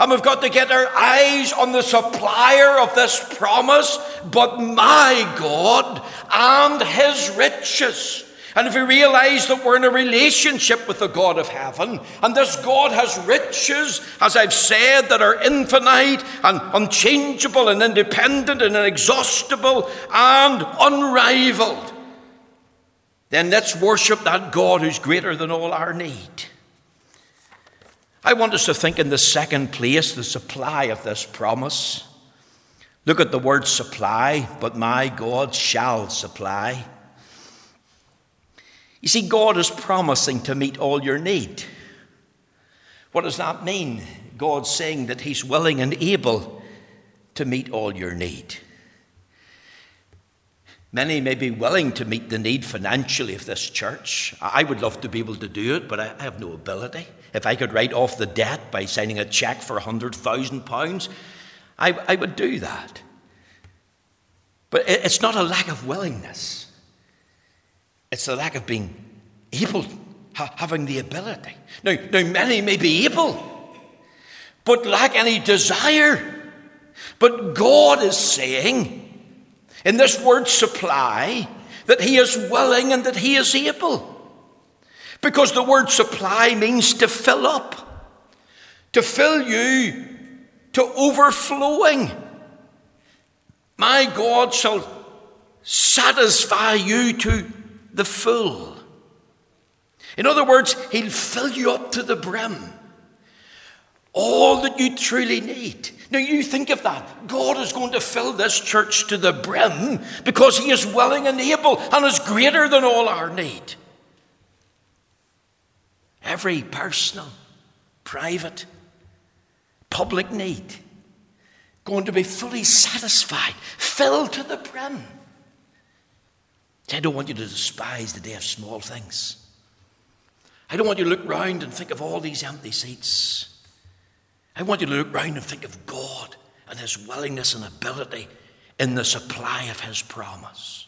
And 0.00 0.12
we've 0.12 0.22
got 0.22 0.42
to 0.42 0.48
get 0.48 0.70
our 0.70 0.86
eyes 0.94 1.52
on 1.52 1.72
the 1.72 1.82
supplier 1.82 2.78
of 2.78 2.94
this 2.94 3.18
promise, 3.36 3.98
but 4.30 4.60
my 4.60 5.34
God 5.38 6.02
and 6.32 6.82
his 6.82 7.30
riches. 7.36 8.24
And 8.58 8.66
if 8.66 8.74
we 8.74 8.80
realize 8.80 9.46
that 9.46 9.64
we're 9.64 9.76
in 9.76 9.84
a 9.84 9.90
relationship 9.90 10.88
with 10.88 10.98
the 10.98 11.06
God 11.06 11.38
of 11.38 11.46
heaven, 11.46 12.00
and 12.20 12.34
this 12.34 12.56
God 12.56 12.90
has 12.90 13.24
riches, 13.24 14.00
as 14.20 14.34
I've 14.34 14.52
said, 14.52 15.02
that 15.02 15.22
are 15.22 15.40
infinite 15.40 16.24
and 16.42 16.60
unchangeable 16.74 17.68
and 17.68 17.80
independent 17.80 18.60
and 18.60 18.74
inexhaustible 18.74 19.88
and 20.12 20.66
unrivaled, 20.80 21.92
then 23.30 23.48
let's 23.48 23.80
worship 23.80 24.24
that 24.24 24.50
God 24.50 24.80
who's 24.80 24.98
greater 24.98 25.36
than 25.36 25.52
all 25.52 25.70
our 25.70 25.94
need. 25.94 26.42
I 28.24 28.32
want 28.32 28.54
us 28.54 28.66
to 28.66 28.74
think 28.74 28.98
in 28.98 29.08
the 29.08 29.18
second 29.18 29.70
place 29.70 30.14
the 30.14 30.24
supply 30.24 30.86
of 30.86 31.04
this 31.04 31.24
promise. 31.24 32.08
Look 33.06 33.20
at 33.20 33.30
the 33.30 33.38
word 33.38 33.68
supply, 33.68 34.48
but 34.60 34.76
my 34.76 35.10
God 35.10 35.54
shall 35.54 36.08
supply. 36.08 36.84
You 39.00 39.08
see, 39.08 39.28
God 39.28 39.56
is 39.56 39.70
promising 39.70 40.40
to 40.42 40.54
meet 40.54 40.78
all 40.78 41.02
your 41.02 41.18
need. 41.18 41.62
What 43.12 43.22
does 43.22 43.36
that 43.36 43.64
mean? 43.64 44.02
God's 44.36 44.70
saying 44.70 45.06
that 45.06 45.22
He's 45.22 45.44
willing 45.44 45.80
and 45.80 45.94
able 45.94 46.62
to 47.34 47.44
meet 47.44 47.70
all 47.70 47.94
your 47.94 48.14
need. 48.14 48.56
Many 50.90 51.20
may 51.20 51.34
be 51.34 51.50
willing 51.50 51.92
to 51.92 52.04
meet 52.06 52.30
the 52.30 52.38
need 52.38 52.64
financially 52.64 53.34
of 53.34 53.44
this 53.44 53.68
church. 53.68 54.34
I 54.40 54.64
would 54.64 54.80
love 54.80 55.02
to 55.02 55.08
be 55.08 55.18
able 55.18 55.36
to 55.36 55.48
do 55.48 55.76
it, 55.76 55.86
but 55.86 56.00
I 56.00 56.14
have 56.22 56.40
no 56.40 56.52
ability. 56.52 57.06
If 57.34 57.44
I 57.44 57.56
could 57.56 57.74
write 57.74 57.92
off 57.92 58.16
the 58.16 58.26
debt 58.26 58.70
by 58.70 58.86
signing 58.86 59.18
a 59.18 59.26
cheque 59.26 59.60
for 59.60 59.78
£100,000, 59.78 61.08
I, 61.78 61.92
I 62.08 62.16
would 62.16 62.36
do 62.36 62.58
that. 62.60 63.02
But 64.70 64.88
it's 64.88 65.20
not 65.20 65.36
a 65.36 65.42
lack 65.42 65.68
of 65.68 65.86
willingness, 65.86 66.67
it's 68.10 68.28
a 68.28 68.36
lack 68.36 68.54
of 68.54 68.66
being 68.66 68.94
able, 69.52 69.84
having 70.34 70.86
the 70.86 70.98
ability. 70.98 71.54
Now, 71.82 71.96
now 72.10 72.24
many 72.24 72.60
may 72.60 72.76
be 72.76 73.04
able, 73.04 73.42
but 74.64 74.86
lack 74.86 75.14
any 75.14 75.38
desire. 75.38 76.34
But 77.18 77.54
God 77.54 78.02
is 78.02 78.16
saying, 78.16 79.04
in 79.84 79.96
this 79.96 80.22
word 80.22 80.48
supply, 80.48 81.48
that 81.86 82.00
He 82.00 82.16
is 82.16 82.36
willing 82.36 82.92
and 82.92 83.04
that 83.04 83.16
He 83.16 83.36
is 83.36 83.54
able. 83.54 84.14
Because 85.20 85.52
the 85.52 85.62
word 85.62 85.90
supply 85.90 86.54
means 86.54 86.94
to 86.94 87.08
fill 87.08 87.46
up, 87.46 88.14
to 88.92 89.02
fill 89.02 89.42
you 89.42 90.06
to 90.74 90.82
overflowing. 90.82 92.10
My 93.76 94.06
God 94.06 94.54
shall 94.54 94.86
satisfy 95.62 96.74
you 96.74 97.12
to 97.14 97.52
the 97.98 98.04
full. 98.06 98.76
In 100.16 100.26
other 100.26 100.44
words, 100.44 100.74
He'll 100.90 101.10
fill 101.10 101.50
you 101.50 101.72
up 101.72 101.92
to 101.92 102.02
the 102.02 102.16
brim. 102.16 102.56
All 104.14 104.62
that 104.62 104.80
you 104.80 104.96
truly 104.96 105.42
need. 105.42 105.90
Now, 106.10 106.18
you 106.18 106.42
think 106.42 106.70
of 106.70 106.82
that. 106.84 107.26
God 107.26 107.58
is 107.58 107.74
going 107.74 107.92
to 107.92 108.00
fill 108.00 108.32
this 108.32 108.58
church 108.58 109.08
to 109.08 109.18
the 109.18 109.34
brim 109.34 110.00
because 110.24 110.56
He 110.56 110.70
is 110.70 110.86
willing 110.86 111.26
and 111.26 111.38
able 111.38 111.78
and 111.78 112.06
is 112.06 112.18
greater 112.20 112.68
than 112.68 112.84
all 112.84 113.08
our 113.08 113.28
need. 113.28 113.74
Every 116.22 116.62
personal, 116.62 117.28
private, 118.04 118.64
public 119.90 120.30
need 120.32 120.64
going 121.84 122.04
to 122.04 122.12
be 122.12 122.22
fully 122.22 122.64
satisfied, 122.64 123.54
filled 123.76 124.32
to 124.34 124.42
the 124.42 124.58
brim. 124.58 125.02
I 126.92 127.00
don't 127.00 127.14
want 127.14 127.28
you 127.28 127.34
to 127.34 127.46
despise 127.46 128.12
the 128.12 128.20
day 128.20 128.34
of 128.34 128.42
small 128.42 128.80
things. 128.80 129.44
I 130.70 130.76
don't 130.76 130.86
want 130.86 130.98
you 130.98 131.04
to 131.04 131.10
look 131.10 131.26
round 131.26 131.62
and 131.62 131.72
think 131.72 131.90
of 131.90 132.02
all 132.02 132.20
these 132.20 132.42
empty 132.42 132.70
seats. 132.70 133.62
I 134.56 134.62
want 134.62 134.80
you 134.80 134.86
to 134.86 134.92
look 134.92 135.12
round 135.12 135.36
and 135.36 135.44
think 135.44 135.64
of 135.64 135.86
God 135.86 136.36
and 136.68 136.78
His 136.78 137.06
willingness 137.06 137.54
and 137.54 137.64
ability 137.64 138.28
in 138.78 138.94
the 138.94 139.04
supply 139.04 139.64
of 139.64 139.80
His 139.80 140.02
promise. 140.02 140.86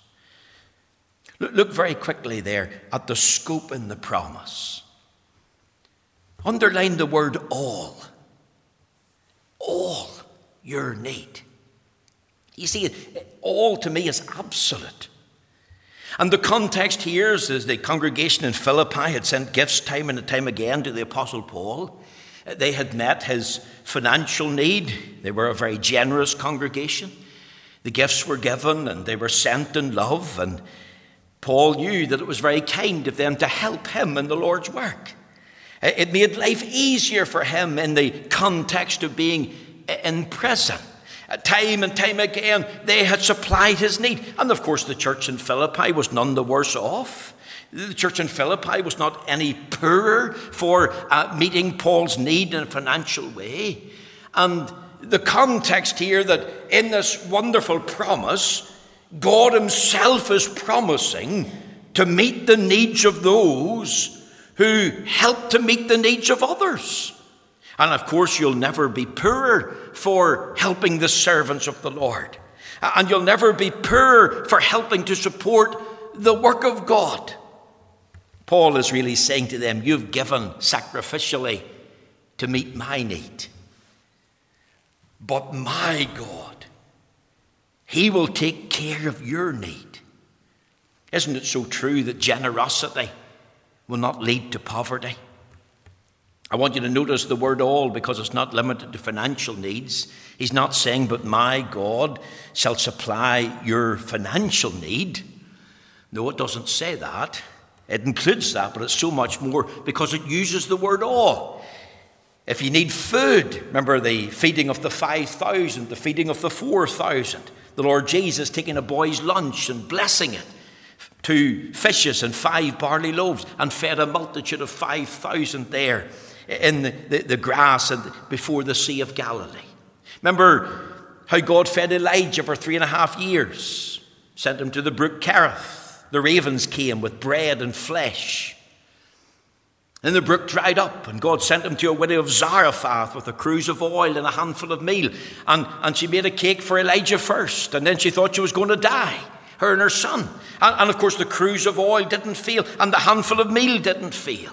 Look 1.38 1.72
very 1.72 1.94
quickly 1.94 2.40
there 2.40 2.70
at 2.92 3.06
the 3.06 3.16
scope 3.16 3.72
in 3.72 3.88
the 3.88 3.96
promise. 3.96 4.82
Underline 6.44 6.96
the 6.96 7.06
word 7.06 7.38
all. 7.50 7.96
All 9.58 10.10
your 10.62 10.94
need. 10.94 11.40
You 12.56 12.66
see, 12.66 12.94
all 13.40 13.78
to 13.78 13.88
me 13.88 14.06
is 14.06 14.26
absolute. 14.36 15.08
And 16.18 16.32
the 16.32 16.38
context 16.38 17.02
here 17.02 17.34
is 17.34 17.66
the 17.66 17.76
congregation 17.76 18.44
in 18.44 18.52
Philippi 18.52 19.12
had 19.12 19.24
sent 19.24 19.52
gifts 19.52 19.80
time 19.80 20.10
and 20.10 20.26
time 20.26 20.48
again 20.48 20.82
to 20.82 20.92
the 20.92 21.02
Apostle 21.02 21.42
Paul. 21.42 22.00
They 22.44 22.72
had 22.72 22.94
met 22.94 23.24
his 23.24 23.58
financial 23.84 24.48
need. 24.48 24.92
They 25.22 25.30
were 25.30 25.48
a 25.48 25.54
very 25.54 25.78
generous 25.78 26.34
congregation. 26.34 27.12
The 27.82 27.90
gifts 27.90 28.26
were 28.26 28.36
given 28.36 28.88
and 28.88 29.06
they 29.06 29.16
were 29.16 29.28
sent 29.28 29.76
in 29.76 29.94
love. 29.94 30.38
And 30.38 30.60
Paul 31.40 31.74
knew 31.74 32.06
that 32.08 32.20
it 32.20 32.26
was 32.26 32.40
very 32.40 32.60
kind 32.60 33.06
of 33.06 33.16
them 33.16 33.36
to 33.36 33.46
help 33.46 33.86
him 33.88 34.18
in 34.18 34.28
the 34.28 34.36
Lord's 34.36 34.70
work. 34.70 35.12
It 35.82 36.12
made 36.12 36.36
life 36.36 36.62
easier 36.64 37.24
for 37.24 37.44
him 37.44 37.78
in 37.78 37.94
the 37.94 38.10
context 38.10 39.02
of 39.02 39.16
being 39.16 39.54
in 40.04 40.26
prison. 40.26 40.76
Time 41.44 41.84
and 41.84 41.96
time 41.96 42.18
again, 42.18 42.66
they 42.84 43.04
had 43.04 43.20
supplied 43.20 43.78
his 43.78 44.00
need. 44.00 44.24
And 44.38 44.50
of 44.50 44.62
course, 44.62 44.84
the 44.84 44.94
church 44.94 45.28
in 45.28 45.38
Philippi 45.38 45.92
was 45.92 46.12
none 46.12 46.34
the 46.34 46.42
worse 46.42 46.74
off. 46.74 47.34
The 47.72 47.94
church 47.94 48.18
in 48.18 48.26
Philippi 48.26 48.82
was 48.82 48.98
not 48.98 49.24
any 49.28 49.54
poorer 49.54 50.32
for 50.32 50.92
uh, 51.10 51.36
meeting 51.38 51.78
Paul's 51.78 52.18
need 52.18 52.52
in 52.52 52.64
a 52.64 52.66
financial 52.66 53.28
way. 53.30 53.82
And 54.34 54.72
the 55.00 55.20
context 55.20 55.98
here 55.98 56.24
that 56.24 56.48
in 56.70 56.90
this 56.90 57.24
wonderful 57.26 57.78
promise, 57.78 58.76
God 59.18 59.52
Himself 59.52 60.30
is 60.32 60.48
promising 60.48 61.50
to 61.94 62.06
meet 62.06 62.46
the 62.46 62.56
needs 62.56 63.04
of 63.04 63.22
those 63.22 64.16
who 64.56 64.90
help 65.06 65.50
to 65.50 65.58
meet 65.58 65.88
the 65.88 65.96
needs 65.96 66.28
of 66.28 66.42
others. 66.42 67.12
And 67.80 67.94
of 67.94 68.04
course, 68.04 68.38
you'll 68.38 68.52
never 68.52 68.90
be 68.90 69.06
poorer 69.06 69.74
for 69.94 70.54
helping 70.58 70.98
the 70.98 71.08
servants 71.08 71.66
of 71.66 71.80
the 71.80 71.90
Lord. 71.90 72.36
And 72.82 73.08
you'll 73.08 73.22
never 73.22 73.54
be 73.54 73.70
poor 73.70 74.44
for 74.44 74.60
helping 74.60 75.06
to 75.06 75.16
support 75.16 75.82
the 76.14 76.34
work 76.34 76.62
of 76.62 76.84
God. 76.84 77.32
Paul 78.44 78.76
is 78.76 78.92
really 78.92 79.14
saying 79.14 79.48
to 79.48 79.58
them, 79.58 79.80
You've 79.82 80.10
given 80.10 80.50
sacrificially 80.58 81.62
to 82.36 82.46
meet 82.46 82.76
my 82.76 83.02
need. 83.02 83.46
But 85.18 85.54
my 85.54 86.06
God, 86.14 86.66
He 87.86 88.10
will 88.10 88.28
take 88.28 88.68
care 88.68 89.08
of 89.08 89.26
your 89.26 89.54
need. 89.54 90.00
Isn't 91.12 91.36
it 91.36 91.46
so 91.46 91.64
true 91.64 92.02
that 92.02 92.18
generosity 92.18 93.10
will 93.88 93.96
not 93.96 94.20
lead 94.20 94.52
to 94.52 94.58
poverty? 94.58 95.16
I 96.50 96.56
want 96.56 96.74
you 96.74 96.80
to 96.80 96.88
notice 96.88 97.26
the 97.26 97.36
word 97.36 97.60
all 97.60 97.90
because 97.90 98.18
it's 98.18 98.34
not 98.34 98.52
limited 98.52 98.92
to 98.92 98.98
financial 98.98 99.56
needs. 99.56 100.08
He's 100.36 100.52
not 100.52 100.74
saying, 100.74 101.06
but 101.06 101.24
my 101.24 101.60
God 101.60 102.18
shall 102.54 102.74
supply 102.74 103.56
your 103.64 103.96
financial 103.96 104.74
need. 104.74 105.20
No, 106.10 106.28
it 106.28 106.36
doesn't 106.36 106.68
say 106.68 106.96
that. 106.96 107.40
It 107.86 108.02
includes 108.02 108.52
that, 108.54 108.74
but 108.74 108.82
it's 108.82 108.94
so 108.94 109.12
much 109.12 109.40
more 109.40 109.64
because 109.84 110.12
it 110.12 110.26
uses 110.26 110.66
the 110.66 110.76
word 110.76 111.04
all. 111.04 111.64
If 112.48 112.62
you 112.62 112.70
need 112.70 112.92
food, 112.92 113.54
remember 113.66 114.00
the 114.00 114.26
feeding 114.26 114.70
of 114.70 114.82
the 114.82 114.90
5,000, 114.90 115.88
the 115.88 115.94
feeding 115.94 116.30
of 116.30 116.40
the 116.40 116.50
4,000, 116.50 117.42
the 117.76 117.82
Lord 117.84 118.08
Jesus 118.08 118.50
taking 118.50 118.76
a 118.76 118.82
boy's 118.82 119.22
lunch 119.22 119.70
and 119.70 119.86
blessing 119.86 120.34
it, 120.34 120.46
two 121.22 121.72
fishes 121.74 122.24
and 122.24 122.34
five 122.34 122.76
barley 122.76 123.12
loaves, 123.12 123.46
and 123.56 123.72
fed 123.72 124.00
a 124.00 124.06
multitude 124.06 124.62
of 124.62 124.70
5,000 124.70 125.70
there 125.70 126.08
in 126.50 126.82
the, 126.82 126.90
the, 126.90 127.18
the 127.18 127.36
grass 127.36 127.90
and 127.90 128.02
before 128.28 128.64
the 128.64 128.74
Sea 128.74 129.00
of 129.00 129.14
Galilee. 129.14 129.58
Remember 130.22 130.94
how 131.26 131.40
God 131.40 131.68
fed 131.68 131.92
Elijah 131.92 132.42
for 132.42 132.56
three 132.56 132.74
and 132.74 132.84
a 132.84 132.88
half 132.88 133.18
years, 133.18 134.04
sent 134.34 134.60
him 134.60 134.70
to 134.72 134.82
the 134.82 134.90
brook 134.90 135.20
Kerith 135.20 135.80
the 136.10 136.20
ravens 136.20 136.66
came 136.66 137.00
with 137.00 137.20
bread 137.20 137.62
and 137.62 137.74
flesh. 137.74 138.56
Then 140.02 140.14
the 140.14 140.22
brook 140.22 140.48
dried 140.48 140.78
up, 140.78 141.08
and 141.08 141.20
God 141.20 141.42
sent 141.42 141.64
him 141.64 141.76
to 141.76 141.90
a 141.90 141.92
widow 141.92 142.20
of 142.20 142.30
Zarephath 142.30 143.14
with 143.14 143.28
a 143.28 143.34
cruse 143.34 143.68
of 143.68 143.82
oil 143.82 144.16
and 144.16 144.26
a 144.26 144.30
handful 144.30 144.72
of 144.72 144.82
meal. 144.82 145.12
And, 145.46 145.66
and 145.82 145.96
she 145.96 146.06
made 146.06 146.24
a 146.24 146.30
cake 146.30 146.62
for 146.62 146.78
Elijah 146.78 147.18
first, 147.18 147.74
and 147.74 147.86
then 147.86 147.98
she 147.98 148.10
thought 148.10 148.34
she 148.34 148.40
was 148.40 148.52
going 148.52 148.70
to 148.70 148.76
die, 148.76 149.20
her 149.58 149.72
and 149.72 149.82
her 149.82 149.90
son. 149.90 150.26
And, 150.62 150.80
and 150.80 150.90
of 150.90 150.96
course, 150.96 151.16
the 151.16 151.26
cruse 151.26 151.66
of 151.66 151.78
oil 151.78 152.04
didn't 152.04 152.36
fail, 152.36 152.64
and 152.78 152.92
the 152.92 152.98
handful 152.98 153.40
of 153.40 153.50
meal 153.50 153.78
didn't 153.80 154.14
fail. 154.14 154.52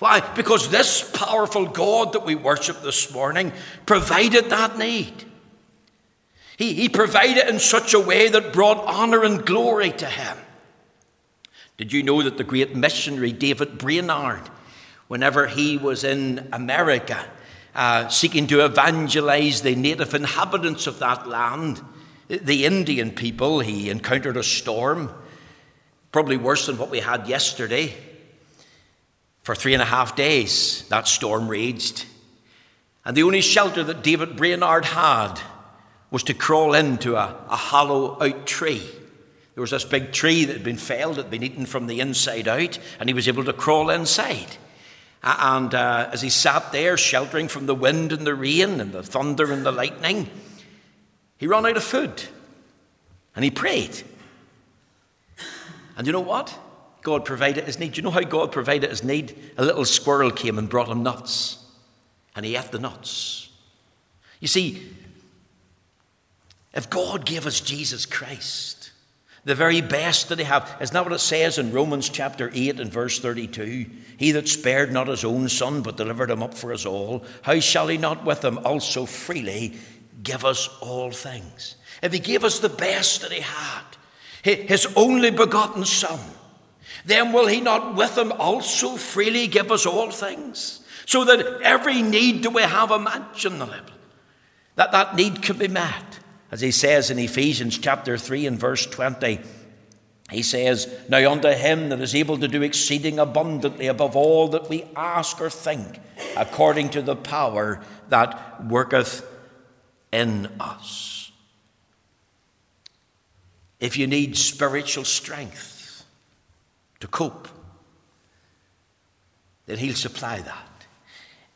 Why? 0.00 0.20
Because 0.34 0.70
this 0.70 1.08
powerful 1.12 1.66
God 1.66 2.14
that 2.14 2.24
we 2.24 2.34
worship 2.34 2.80
this 2.80 3.12
morning 3.12 3.52
provided 3.84 4.48
that 4.48 4.78
need. 4.78 5.12
He, 6.56 6.72
he 6.72 6.88
provided 6.88 7.48
in 7.48 7.58
such 7.58 7.92
a 7.92 8.00
way 8.00 8.28
that 8.28 8.54
brought 8.54 8.82
honor 8.86 9.22
and 9.22 9.44
glory 9.44 9.92
to 9.92 10.06
him. 10.06 10.38
Did 11.76 11.92
you 11.92 12.02
know 12.02 12.22
that 12.22 12.38
the 12.38 12.44
great 12.44 12.74
missionary 12.74 13.32
David 13.32 13.76
Brainerd, 13.76 14.48
whenever 15.08 15.46
he 15.46 15.76
was 15.76 16.02
in 16.02 16.48
America, 16.50 17.22
uh, 17.74 18.08
seeking 18.08 18.46
to 18.46 18.64
evangelize 18.64 19.60
the 19.60 19.74
native 19.74 20.14
inhabitants 20.14 20.86
of 20.86 20.98
that 21.00 21.28
land, 21.28 21.82
the 22.28 22.64
Indian 22.64 23.10
people, 23.10 23.60
he 23.60 23.90
encountered 23.90 24.38
a 24.38 24.42
storm. 24.42 25.10
Probably 26.10 26.38
worse 26.38 26.66
than 26.66 26.78
what 26.78 26.90
we 26.90 27.00
had 27.00 27.28
yesterday. 27.28 27.94
For 29.50 29.56
three 29.56 29.74
and 29.74 29.82
a 29.82 29.84
half 29.84 30.14
days, 30.14 30.84
that 30.90 31.08
storm 31.08 31.48
raged. 31.48 32.04
And 33.04 33.16
the 33.16 33.24
only 33.24 33.40
shelter 33.40 33.82
that 33.82 34.04
David 34.04 34.36
Brainerd 34.36 34.84
had 34.84 35.40
was 36.12 36.22
to 36.22 36.34
crawl 36.34 36.72
into 36.72 37.16
a, 37.16 37.34
a 37.48 37.56
hollow 37.56 38.16
out 38.22 38.46
tree. 38.46 38.88
There 39.54 39.60
was 39.60 39.72
this 39.72 39.84
big 39.84 40.12
tree 40.12 40.44
that 40.44 40.52
had 40.52 40.62
been 40.62 40.76
felled, 40.76 41.16
that 41.16 41.22
had 41.22 41.30
been 41.32 41.42
eaten 41.42 41.66
from 41.66 41.88
the 41.88 41.98
inside 41.98 42.46
out, 42.46 42.78
and 43.00 43.08
he 43.08 43.12
was 43.12 43.26
able 43.26 43.42
to 43.42 43.52
crawl 43.52 43.90
inside. 43.90 44.56
And 45.24 45.74
uh, 45.74 46.10
as 46.12 46.22
he 46.22 46.30
sat 46.30 46.70
there, 46.70 46.96
sheltering 46.96 47.48
from 47.48 47.66
the 47.66 47.74
wind 47.74 48.12
and 48.12 48.24
the 48.24 48.36
rain 48.36 48.80
and 48.80 48.92
the 48.92 49.02
thunder 49.02 49.50
and 49.50 49.66
the 49.66 49.72
lightning, 49.72 50.30
he 51.38 51.48
ran 51.48 51.66
out 51.66 51.76
of 51.76 51.82
food. 51.82 52.22
And 53.34 53.44
he 53.44 53.50
prayed. 53.50 54.00
And 55.96 56.06
you 56.06 56.12
know 56.12 56.20
what? 56.20 56.56
God 57.02 57.24
provided 57.24 57.64
his 57.64 57.78
need. 57.78 57.92
Do 57.92 57.98
you 57.98 58.02
know 58.02 58.10
how 58.10 58.20
God 58.20 58.52
provided 58.52 58.90
his 58.90 59.04
need? 59.04 59.36
A 59.56 59.64
little 59.64 59.84
squirrel 59.84 60.30
came 60.30 60.58
and 60.58 60.68
brought 60.68 60.88
him 60.88 61.02
nuts. 61.02 61.58
And 62.36 62.44
he 62.44 62.56
ate 62.56 62.70
the 62.70 62.78
nuts. 62.78 63.50
You 64.40 64.48
see, 64.48 64.82
if 66.72 66.88
God 66.88 67.26
gave 67.26 67.46
us 67.46 67.60
Jesus 67.60 68.06
Christ, 68.06 68.92
the 69.44 69.54
very 69.54 69.80
best 69.80 70.28
that 70.28 70.38
He 70.38 70.44
have, 70.44 70.76
isn't 70.80 70.92
that 70.92 71.04
what 71.04 71.12
it 71.12 71.18
says 71.18 71.58
in 71.58 71.72
Romans 71.72 72.08
chapter 72.08 72.50
8 72.52 72.80
and 72.80 72.92
verse 72.92 73.18
32? 73.18 73.86
He 74.16 74.32
that 74.32 74.48
spared 74.48 74.92
not 74.92 75.08
his 75.08 75.24
own 75.24 75.48
son, 75.48 75.82
but 75.82 75.96
delivered 75.96 76.30
him 76.30 76.42
up 76.42 76.54
for 76.54 76.72
us 76.72 76.84
all, 76.84 77.24
how 77.42 77.58
shall 77.60 77.88
he 77.88 77.96
not 77.96 78.24
with 78.24 78.44
him 78.44 78.58
also 78.58 79.06
freely 79.06 79.74
give 80.22 80.44
us 80.44 80.68
all 80.80 81.10
things? 81.10 81.76
If 82.02 82.12
he 82.12 82.18
gave 82.18 82.44
us 82.44 82.58
the 82.58 82.68
best 82.68 83.22
that 83.22 83.32
he 83.32 83.40
had, 83.40 83.82
his 84.42 84.86
only 84.94 85.30
begotten 85.30 85.84
son, 85.84 86.20
then 87.04 87.32
will 87.32 87.46
he 87.46 87.60
not 87.60 87.94
with 87.94 88.16
him 88.16 88.32
also 88.32 88.96
freely 88.96 89.46
give 89.46 89.72
us 89.72 89.86
all 89.86 90.10
things? 90.10 90.80
So 91.06 91.24
that 91.24 91.62
every 91.62 92.02
need 92.02 92.42
do 92.42 92.50
we 92.50 92.62
have 92.62 92.90
imaginable, 92.90 93.74
that 94.76 94.92
that 94.92 95.16
need 95.16 95.42
can 95.42 95.58
be 95.58 95.68
met. 95.68 96.18
As 96.52 96.60
he 96.60 96.70
says 96.70 97.10
in 97.10 97.18
Ephesians 97.18 97.78
chapter 97.78 98.18
3 98.18 98.46
and 98.46 98.58
verse 98.58 98.86
20, 98.86 99.40
he 100.30 100.42
says, 100.42 100.92
Now 101.08 101.30
unto 101.30 101.48
him 101.48 101.88
that 101.88 102.00
is 102.00 102.14
able 102.14 102.38
to 102.38 102.48
do 102.48 102.62
exceeding 102.62 103.18
abundantly 103.18 103.88
above 103.88 104.14
all 104.14 104.48
that 104.48 104.68
we 104.68 104.84
ask 104.94 105.40
or 105.40 105.50
think, 105.50 106.00
according 106.36 106.90
to 106.90 107.02
the 107.02 107.16
power 107.16 107.80
that 108.08 108.64
worketh 108.64 109.26
in 110.12 110.46
us. 110.60 111.32
If 113.80 113.96
you 113.96 114.06
need 114.06 114.36
spiritual 114.36 115.04
strength 115.04 115.79
to 117.00 117.06
cope, 117.08 117.48
then 119.66 119.78
he'll 119.78 119.94
supply 119.94 120.40
that. 120.40 120.66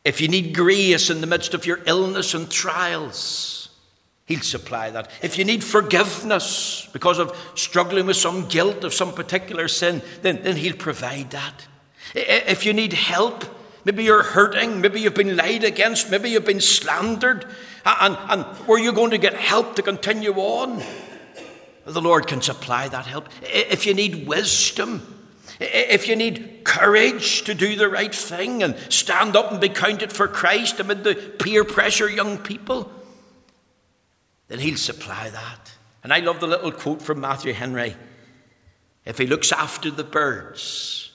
If 0.03 0.21
you 0.21 0.27
need 0.27 0.53
grace 0.53 1.09
in 1.09 1.21
the 1.21 1.27
midst 1.27 1.53
of 1.53 1.65
your 1.65 1.79
illness 1.85 2.33
and 2.33 2.49
trials, 2.49 3.65
He'll 4.25 4.41
supply 4.41 4.89
that. 4.89 5.11
If 5.21 5.37
you 5.37 5.45
need 5.45 5.63
forgiveness 5.63 6.87
because 6.93 7.19
of 7.19 7.37
struggling 7.53 8.07
with 8.07 8.17
some 8.17 8.47
guilt 8.47 8.83
of 8.83 8.93
some 8.93 9.13
particular 9.13 9.67
sin, 9.67 10.01
then, 10.23 10.41
then 10.41 10.55
He'll 10.55 10.75
provide 10.75 11.31
that. 11.31 11.67
If 12.15 12.65
you 12.65 12.73
need 12.73 12.93
help, 12.93 13.45
maybe 13.83 14.03
you're 14.03 14.23
hurting, 14.23 14.81
maybe 14.81 15.01
you've 15.01 15.13
been 15.13 15.35
lied 15.35 15.63
against, 15.63 16.09
maybe 16.09 16.29
you've 16.31 16.45
been 16.45 16.61
slandered, 16.61 17.45
and, 17.85 18.17
and 18.29 18.43
where 18.67 18.79
you're 18.79 18.93
going 18.93 19.11
to 19.11 19.19
get 19.19 19.35
help 19.35 19.75
to 19.75 19.83
continue 19.83 20.33
on, 20.33 20.83
the 21.85 22.01
Lord 22.01 22.25
can 22.25 22.41
supply 22.41 22.87
that 22.87 23.05
help. 23.05 23.29
If 23.43 23.85
you 23.85 23.93
need 23.93 24.27
wisdom, 24.27 25.14
if 25.59 26.07
you 26.07 26.15
need 26.15 26.61
courage 26.63 27.43
to 27.43 27.53
do 27.53 27.75
the 27.75 27.89
right 27.89 28.13
thing 28.13 28.63
and 28.63 28.75
stand 28.89 29.35
up 29.35 29.51
and 29.51 29.61
be 29.61 29.69
counted 29.69 30.11
for 30.11 30.27
Christ 30.27 30.79
amid 30.79 31.03
the 31.03 31.15
peer 31.15 31.63
pressure 31.63 32.09
young 32.09 32.37
people, 32.37 32.91
then 34.47 34.59
He'll 34.59 34.77
supply 34.77 35.29
that. 35.29 35.71
And 36.03 36.13
I 36.13 36.19
love 36.19 36.39
the 36.39 36.47
little 36.47 36.71
quote 36.71 37.01
from 37.01 37.21
Matthew 37.21 37.53
Henry 37.53 37.95
If 39.05 39.17
He 39.17 39.27
looks 39.27 39.51
after 39.51 39.89
the 39.89 40.03
birds, 40.03 41.11